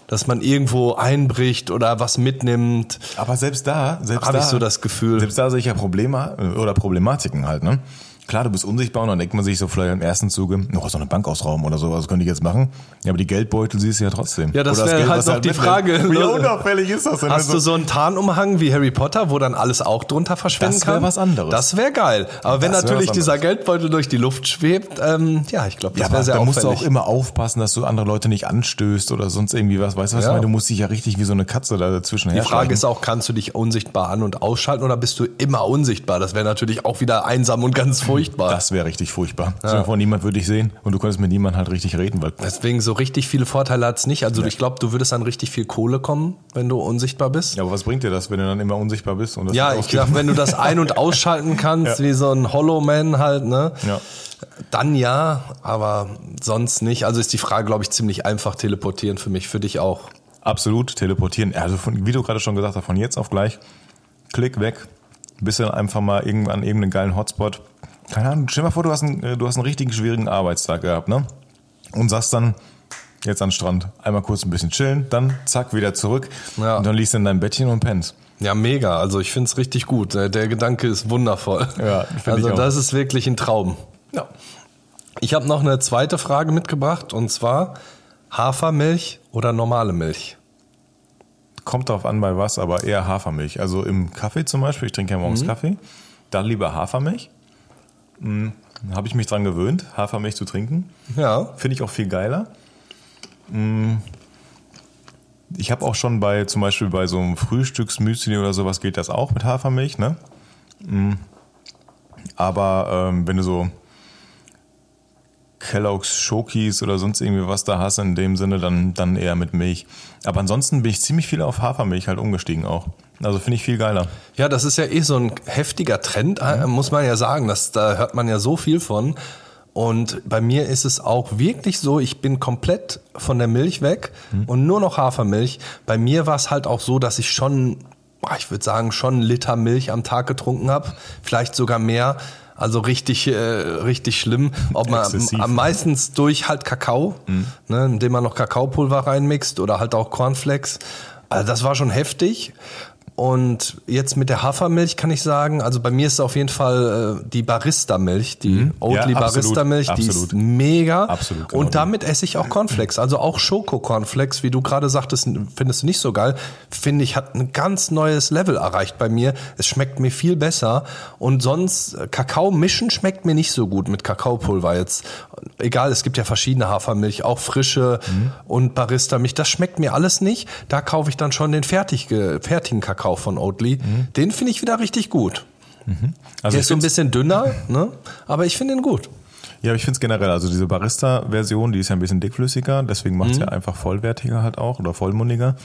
[0.08, 3.00] Dass man irgendwo einbricht oder was mitnimmt.
[3.16, 5.22] Aber selbst da, selbst Hab da, ich so das Gefühl.
[5.22, 7.80] Selbst da sehe ich ja Probleme äh, oder Problematiken halt, ne?
[8.34, 10.90] Klar, du bist unsichtbar und dann denkt man sich so vielleicht im ersten Zuge, noch
[10.90, 12.70] so eine Bank ausrauben oder sowas könnte ich jetzt machen.
[13.06, 14.52] Ja, aber die Geldbeutel siehst du ja trotzdem.
[14.54, 15.60] Ja, das wäre halt noch die mitnimmst.
[15.60, 16.10] Frage.
[16.12, 17.30] Wie unauffällig ist das denn?
[17.30, 20.80] Hast wenn du so einen Tarnumhang wie Harry Potter, wo dann alles auch drunter verschwinden
[20.80, 21.04] Das wär kann?
[21.04, 21.52] was anderes.
[21.52, 22.26] Das wäre geil.
[22.42, 23.38] Aber wenn Das natürlich dieser.
[23.38, 26.64] Geldbeutel durch die Luft schwebt, ähm, ja, ich glaube, ja, das wäre sehr da musst
[26.64, 26.82] du auffällig.
[26.82, 29.96] auch immer aufpassen, dass du andere Leute nicht anstößt oder sonst irgendwie was.
[29.96, 30.32] Weißt du, was Ja.
[30.32, 30.42] ich meine?
[30.42, 33.02] Du musst dich ja richtig wie so eine Katze da dazwischen die Frage ist auch,
[33.02, 36.18] kannst du dich unsichtbar an- und ausschalten oder bist du immer unsichtbar?
[36.20, 38.23] Das wäre natürlich auch wieder einsam und ganz furchtbar.
[38.38, 39.54] Das wäre richtig furchtbar.
[39.64, 42.32] Dir vor, niemand würde dich sehen und du könntest mit niemandem halt richtig reden, weil
[42.42, 44.26] Deswegen so richtig viele Vorteile hat's nicht.
[44.26, 47.56] Also ich glaube, du würdest an richtig viel Kohle kommen, wenn du unsichtbar bist.
[47.56, 49.38] Ja, aber was bringt dir das, wenn du dann immer unsichtbar bist?
[49.38, 52.52] Und das Ja, ich glaube, wenn du das ein- und ausschalten kannst, wie so ein
[52.54, 53.74] Hollow Man halt, ne?
[53.88, 54.00] Ja.
[54.72, 56.10] Dann ja, aber
[56.42, 57.06] sonst nicht.
[57.06, 60.10] Also ist die Frage, glaube ich, ziemlich einfach teleportieren für mich, für dich auch.
[60.42, 61.56] Absolut, teleportieren.
[61.56, 63.60] Also von, wie du gerade schon gesagt hast, von jetzt auf gleich,
[64.34, 64.88] Klick weg,
[65.40, 67.62] bist dann einfach mal irgendwann an irgendeinen geilen Hotspot.
[68.12, 70.28] Keine Ahnung, stell dir mal vor, du hast einen, äh, du hast einen richtigen schwierigen
[70.28, 71.26] Arbeitstag gehabt, ne?
[71.94, 72.56] Und sagst dann,
[73.24, 76.30] jetzt an den Strand, einmal kurz ein bisschen chillen, dann zack, wieder zurück.
[76.58, 76.78] Ja.
[76.78, 78.16] Und dann liegst du in deinem Bettchen und pennst.
[78.40, 78.98] Ja, mega.
[78.98, 80.16] Also ich find's richtig gut.
[80.16, 81.68] Der Gedanke ist wundervoll.
[81.78, 83.78] Ja, also das ist wirklich ein Traum.
[84.12, 84.28] Ja.
[85.22, 87.76] Ich habe noch eine zweite Frage mitgebracht und zwar
[88.34, 90.38] Hafermilch oder normale Milch?
[91.64, 93.60] Kommt drauf an bei was, aber eher Hafermilch.
[93.62, 95.78] Also im Kaffee zum Beispiel, ich trinke ja morgens Kaffee,
[96.30, 97.30] dann lieber Hafermilch.
[98.22, 98.54] Hm,
[98.94, 100.90] Habe ich mich dran gewöhnt, Hafermilch zu trinken.
[101.16, 101.46] Ja.
[101.58, 102.48] Finde ich auch viel geiler.
[103.50, 103.96] Mm.
[105.56, 109.10] Ich habe auch schon bei, zum Beispiel bei so einem Frühstücksmüsli oder sowas geht das
[109.10, 110.18] auch mit Hafermilch, ne?
[110.80, 111.14] Mm.
[112.36, 113.70] Aber ähm, wenn du so
[115.70, 119.54] Kellogg's Schokies oder sonst irgendwie was da hast, in dem Sinne, dann, dann eher mit
[119.54, 119.86] Milch.
[120.26, 122.88] Aber ansonsten bin ich ziemlich viel auf Hafermilch halt umgestiegen auch.
[123.22, 124.08] Also finde ich viel geiler.
[124.36, 127.48] Ja, das ist ja eh so ein heftiger Trend, äh, muss man ja sagen.
[127.48, 129.16] Das, da hört man ja so viel von.
[129.74, 134.12] Und bei mir ist es auch wirklich so, ich bin komplett von der Milch weg
[134.46, 135.60] und nur noch Hafermilch.
[135.88, 137.78] Bei mir war es halt auch so, dass ich schon,
[138.38, 140.94] ich würde sagen, schon einen Liter Milch am Tag getrunken habe,
[141.24, 142.18] vielleicht sogar mehr.
[142.56, 144.52] Also richtig, äh, richtig schlimm.
[144.74, 145.40] Ob man Exzessiv.
[145.40, 147.16] am meistens durch halt Kakao,
[147.68, 150.80] ne, indem man noch Kakaopulver reinmixt oder halt auch Cornflakes.
[151.30, 152.54] Also das war schon heftig.
[153.16, 156.50] Und jetzt mit der Hafermilch kann ich sagen, also bei mir ist es auf jeden
[156.50, 161.06] Fall äh, die Barista-Milch, die Oatly Ja, Barista-Milch, die ist mega.
[161.06, 165.30] Absolut, genau Und damit esse ich auch Cornflakes, also auch Schoko-Cornflakes, wie du gerade sagtest,
[165.56, 166.34] findest du nicht so geil.
[166.72, 169.36] Finde ich, hat ein ganz neues Level erreicht bei mir.
[169.60, 170.84] Es schmeckt mir viel besser.
[171.20, 175.06] Und sonst, äh, Kakao mischen schmeckt mir nicht so gut mit Kakaopulver jetzt.
[175.60, 178.32] Egal, es gibt ja verschiedene Hafermilch, auch frische Mhm.
[178.48, 179.36] und Barista-Milch.
[179.36, 180.50] Das schmeckt mir alles nicht.
[180.68, 183.80] Da kaufe ich dann schon den fertig, ge- fertigen Kakao von Oatly.
[184.16, 185.46] Den finde ich wieder richtig gut.
[185.86, 186.14] Mhm.
[186.42, 187.90] Also Der ist so ein bisschen dünner, ne?
[188.28, 189.10] aber ich finde ihn gut.
[189.62, 192.84] Ja, aber ich finde es generell, also diese Barista-Version, die ist ja ein bisschen dickflüssiger,
[192.84, 195.56] deswegen macht es ja einfach vollwertiger halt auch oder vollmundiger.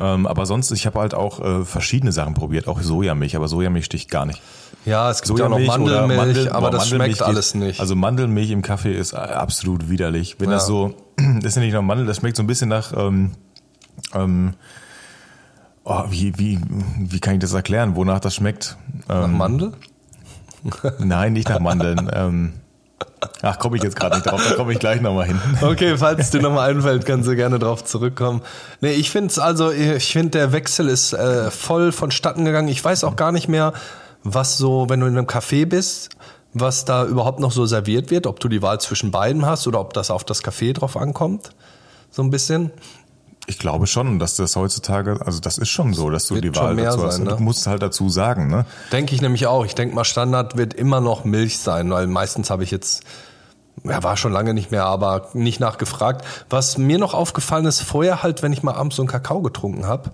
[0.00, 3.86] Ähm, aber sonst, ich habe halt auch äh, verschiedene Sachen probiert, auch Sojamilch, aber Sojamilch
[3.86, 4.40] sticht gar nicht.
[4.84, 7.80] Ja, es gibt ja auch noch Mandelmilch, Mandel- aber das Mandelmilch schmeckt alles nicht.
[7.80, 10.36] Also Mandelmilch im Kaffee ist äh, absolut widerlich.
[10.38, 10.66] Wenn das Ja.
[10.68, 13.32] so, das ist ja nicht nur Mandel, das schmeckt so ein bisschen nach, ähm,
[14.14, 14.54] ähm,
[15.88, 16.60] oh, wie, wie,
[16.98, 18.76] wie kann ich das erklären, wonach das schmeckt?
[19.08, 19.72] Nach Ähm, Mandel?
[20.98, 22.10] nein, nicht nach Mandeln.
[22.12, 22.52] ähm,
[23.42, 25.40] ach, komme ich jetzt gerade nicht drauf, da komme ich gleich nochmal hin.
[25.62, 28.42] Okay, falls es dir nochmal einfällt, kannst du gerne drauf zurückkommen.
[28.80, 32.68] Nee, ich finde es also, ich finde der Wechsel ist äh, voll vonstatten gegangen.
[32.68, 33.72] Ich weiß auch gar nicht mehr,
[34.24, 36.10] was so, wenn du in einem Café bist,
[36.54, 39.80] was da überhaupt noch so serviert wird, ob du die Wahl zwischen beiden hast oder
[39.80, 41.50] ob das auf das Café drauf ankommt.
[42.10, 42.72] So ein bisschen.
[43.48, 46.54] Ich glaube schon, dass das heutzutage, also das ist schon so, dass du Wird die
[46.54, 47.14] Wahl dazu hast.
[47.14, 47.36] sein, Und ne?
[47.38, 48.66] Du musst halt dazu sagen, ne?
[48.92, 49.64] Denke ich nämlich auch.
[49.64, 53.04] Ich denke mal, Standard wird immer noch Milch sein, weil meistens habe ich jetzt,
[53.84, 56.26] ja, war schon lange nicht mehr, aber nicht nachgefragt.
[56.50, 59.86] Was mir noch aufgefallen ist, vorher halt, wenn ich mal abends so einen Kakao getrunken
[59.86, 60.10] habe,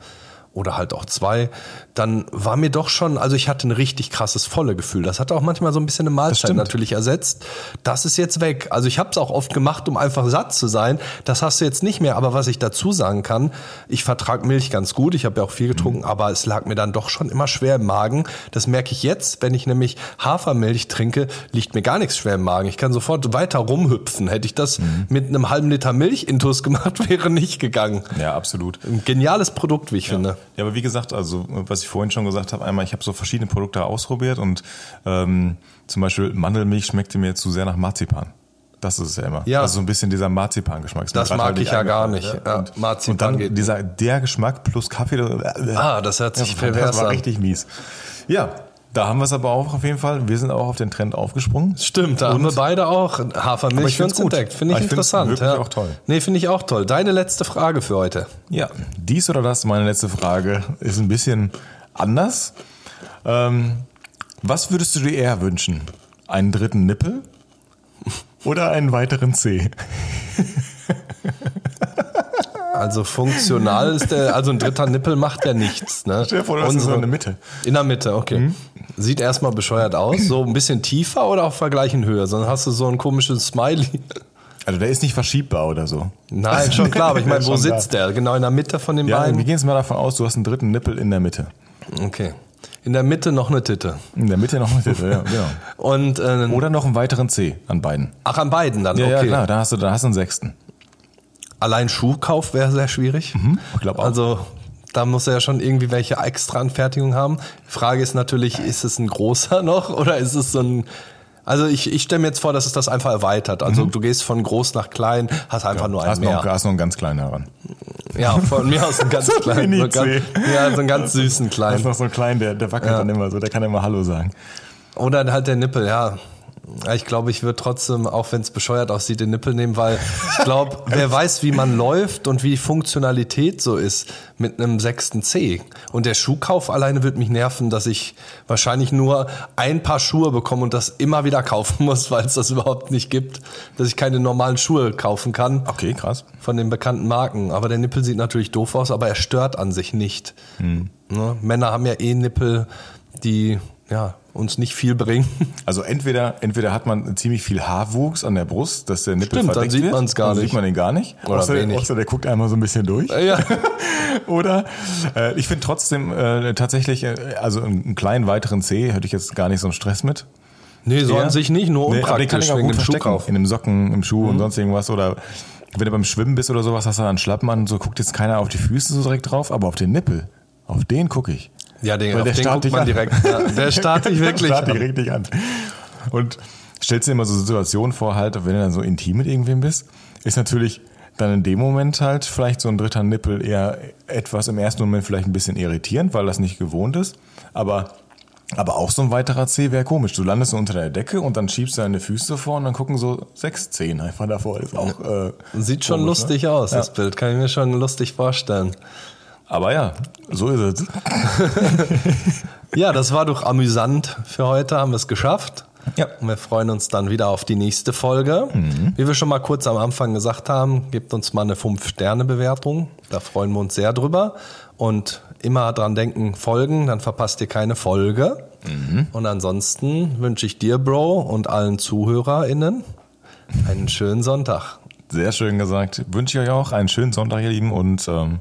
[0.55, 1.51] oder halt auch zwei,
[1.95, 5.03] dann war mir doch schon, also ich hatte ein richtig krasses volle Gefühl.
[5.03, 7.45] Das hat auch manchmal so ein bisschen eine Mahlzeit natürlich ersetzt.
[7.83, 8.69] Das ist jetzt weg.
[8.71, 10.99] Also ich habe es auch oft gemacht, um einfach satt zu sein.
[11.25, 12.17] Das hast du jetzt nicht mehr.
[12.17, 13.51] Aber was ich dazu sagen kann,
[13.89, 15.15] ich vertrag Milch ganz gut.
[15.15, 16.05] Ich habe ja auch viel getrunken, Mhm.
[16.05, 18.25] aber es lag mir dann doch schon immer schwer im Magen.
[18.53, 22.43] Das merke ich jetzt, wenn ich nämlich Hafermilch trinke, liegt mir gar nichts schwer im
[22.43, 22.69] Magen.
[22.69, 24.29] Ich kann sofort weiter rumhüpfen.
[24.29, 25.07] Hätte ich das Mhm.
[25.09, 28.05] mit einem halben Liter Milch intus gemacht, wäre nicht gegangen.
[28.21, 28.79] Ja, absolut.
[28.85, 30.37] Ein geniales Produkt, wie ich finde.
[30.57, 33.13] Ja, aber wie gesagt, also was ich vorhin schon gesagt habe, einmal, ich habe so
[33.13, 34.63] verschiedene Produkte ausprobiert und
[35.05, 38.33] ähm, zum Beispiel Mandelmilch schmeckte mir zu sehr nach Marzipan.
[38.81, 39.43] Das ist es ja immer.
[39.47, 39.63] Ja.
[39.63, 41.11] Also so ein bisschen dieser Marzipan-Geschmack.
[41.13, 42.37] Das mag halt ich ja gar nicht.
[42.45, 45.19] Ja, Und, Marzipan und dann geht dieser, der Geschmack plus Kaffee.
[45.75, 47.11] Ah, das hört sich das pervers war an.
[47.11, 47.67] richtig mies.
[48.29, 48.51] Ja,
[48.95, 50.29] da haben wir es aber auch auf jeden Fall.
[50.29, 51.77] Wir sind auch auf den Trend aufgesprungen.
[51.77, 54.53] Stimmt, da haben wir beide auch Hafermilch ich für uns entdeckt.
[54.53, 55.31] Finde ich, ich interessant.
[55.31, 55.59] wirklich ja.
[55.59, 55.89] auch toll.
[56.07, 56.87] Nee, finde ich auch toll.
[56.87, 58.29] Deine letzte Frage für heute.
[58.51, 61.51] Ja, dies oder das, meine letzte Frage, ist ein bisschen
[61.93, 62.55] anders.
[63.25, 63.79] Ähm,
[64.43, 65.81] was würdest du dir eher wünschen?
[66.29, 67.23] Einen dritten Nippel
[68.45, 69.71] oder einen weiteren C?
[72.75, 76.07] Also funktional ist der, also ein dritter Nippel macht ja nichts.
[76.07, 76.25] Ne?
[76.27, 77.37] Stell dir vor, du hast so Unsere- in der Mitte.
[77.65, 78.39] In der Mitte, okay.
[78.41, 78.55] Mhm.
[78.97, 80.17] Sieht erstmal bescheuert aus.
[80.27, 82.27] So ein bisschen tiefer oder auf vergleichen Höhe?
[82.27, 83.87] Sonst hast du so ein komisches Smiley.
[84.67, 86.11] Also der ist nicht verschiebbar oder so.
[86.31, 87.59] Nein, schon klar, aber ich meine, wo klar.
[87.59, 88.13] sitzt der?
[88.13, 89.39] Genau in der Mitte von den Ja, wir beiden?
[89.39, 91.47] gehen jetzt mal davon aus, du hast einen dritten Nippel in der Mitte.
[92.03, 92.33] Okay.
[92.83, 93.97] In der Mitte noch eine Titte.
[94.17, 95.45] In der Mitte noch eine Titel, ja, genau.
[95.77, 98.13] Und äh, Oder noch einen weiteren C an beiden.
[98.25, 99.13] ach, an beiden dann, Ja, okay.
[99.15, 100.55] ja, klar, da hast du, da hast du einen sechsten.
[101.61, 103.35] Allein Schuhkauf wäre sehr schwierig.
[103.75, 104.05] ich glaub auch.
[104.05, 104.39] Also
[104.93, 107.39] da muss er ja schon irgendwie welche extra Anfertigung haben.
[107.67, 110.85] Die Frage ist natürlich, ist es ein großer noch oder ist es so ein
[111.47, 113.63] also ich, ich stelle mir jetzt vor, dass es das einfach erweitert.
[113.63, 116.53] Also du gehst von groß nach klein, hast einfach nur Da einen hast, noch, mehr.
[116.53, 117.45] hast noch einen ganz kleinen heran.
[118.17, 119.79] Ja, von mir aus einen ganz ein kleinen.
[119.79, 120.23] So ganz,
[120.55, 121.83] ja, so einen ganz süßen Da ist kleinen.
[121.83, 124.31] noch so einen kleinen, der, der wackelt dann immer so, der kann immer Hallo sagen.
[124.97, 126.17] Oder halt der Nippel, ja.
[126.95, 129.99] Ich glaube, ich würde trotzdem, auch wenn es bescheuert aussieht, den Nippel nehmen, weil
[130.39, 134.81] ich glaube, wer weiß, wie man läuft und wie die Funktionalität so ist mit einem
[134.81, 135.61] sechsten C.
[135.93, 138.15] Und der Schuhkauf alleine wird mich nerven, dass ich
[138.47, 142.51] wahrscheinlich nur ein paar Schuhe bekomme und das immer wieder kaufen muss, weil es das
[142.51, 143.41] überhaupt nicht gibt,
[143.77, 146.25] dass ich keine normalen Schuhe kaufen kann Okay, krass.
[146.41, 147.51] von den bekannten Marken.
[147.51, 150.35] Aber der Nippel sieht natürlich doof aus, aber er stört an sich nicht.
[150.59, 151.37] Ne?
[151.43, 152.67] Männer haben ja eh Nippel,
[153.23, 153.59] die
[153.91, 155.27] ja, uns nicht viel bringen.
[155.67, 159.57] Also entweder, entweder hat man ziemlich viel Haarwuchs an der Brust, dass der Nippel Stimmt,
[159.57, 160.49] dann sieht wird, man's gar dann nicht.
[160.49, 161.17] sieht man den gar nicht.
[161.25, 161.79] Oder außer, wenig.
[161.79, 163.09] außer der guckt einmal so ein bisschen durch.
[163.09, 163.39] ja.
[164.27, 164.67] Oder
[165.17, 169.35] äh, ich finde trotzdem äh, tatsächlich, äh, also einen kleinen weiteren C hätte ich jetzt
[169.35, 170.27] gar nicht so einen Stress mit.
[170.85, 173.19] Nee, so an sich nicht, nur Nee, aber den kann unpraktisch ich auch gut verstecken.
[173.27, 174.91] In einem Socken, im Schuh und sonst irgendwas.
[174.91, 175.17] Oder
[175.79, 177.79] wenn du beim Schwimmen bist oder sowas, hast du dann einen Schlappen an und so
[177.79, 180.29] guckt jetzt keiner auf die Füße so direkt drauf, aber auf den Nippel,
[180.67, 181.51] auf den gucke ich.
[181.85, 182.87] Ja, den, Weil auf der den starrt guckt dich man an.
[182.87, 183.13] direkt.
[183.25, 184.83] Ja, der starrt dich wirklich Starrt dich an.
[184.83, 185.23] richtig an.
[186.11, 186.39] Und
[186.83, 189.87] stellst dir immer so Situationen vor, halt, wenn du dann so intim mit irgendwem bist,
[190.25, 190.81] ist natürlich
[191.17, 193.79] dann in dem Moment halt vielleicht so ein dritter Nippel eher
[194.09, 197.17] etwas im ersten Moment vielleicht ein bisschen irritierend, weil das nicht gewohnt ist.
[197.53, 197.91] Aber,
[198.57, 200.13] aber auch so ein weiterer C wäre komisch.
[200.15, 202.73] Du landest so unter der Decke und dann schiebst du deine Füße vor und dann
[202.73, 204.61] gucken so sechs Zehen einfach davor.
[204.61, 206.51] Ist auch, äh, Sieht schon komisch, lustig ne?
[206.51, 206.79] aus, Ja.
[206.79, 207.17] das Bild.
[207.17, 208.75] Kann ich mir schon lustig vorstellen.
[209.47, 209.93] Aber ja,
[210.31, 210.87] so ist es.
[212.77, 215.65] Ja, das war doch amüsant für heute, haben wir es geschafft.
[215.97, 216.07] Ja.
[216.21, 218.49] Und wir freuen uns dann wieder auf die nächste Folge.
[218.97, 222.89] Wie wir schon mal kurz am Anfang gesagt haben, gebt uns mal eine 5-Sterne-Bewertung.
[223.11, 224.35] Da freuen wir uns sehr drüber.
[224.77, 228.49] Und immer dran denken, folgen, dann verpasst ihr keine Folge.
[229.13, 232.83] Und ansonsten wünsche ich dir, Bro, und allen ZuhörerInnen
[233.69, 234.79] einen schönen Sonntag.
[235.11, 236.05] Sehr schön gesagt.
[236.11, 238.41] Wünsche ich euch auch einen schönen Sonntag, ihr Lieben, und ähm,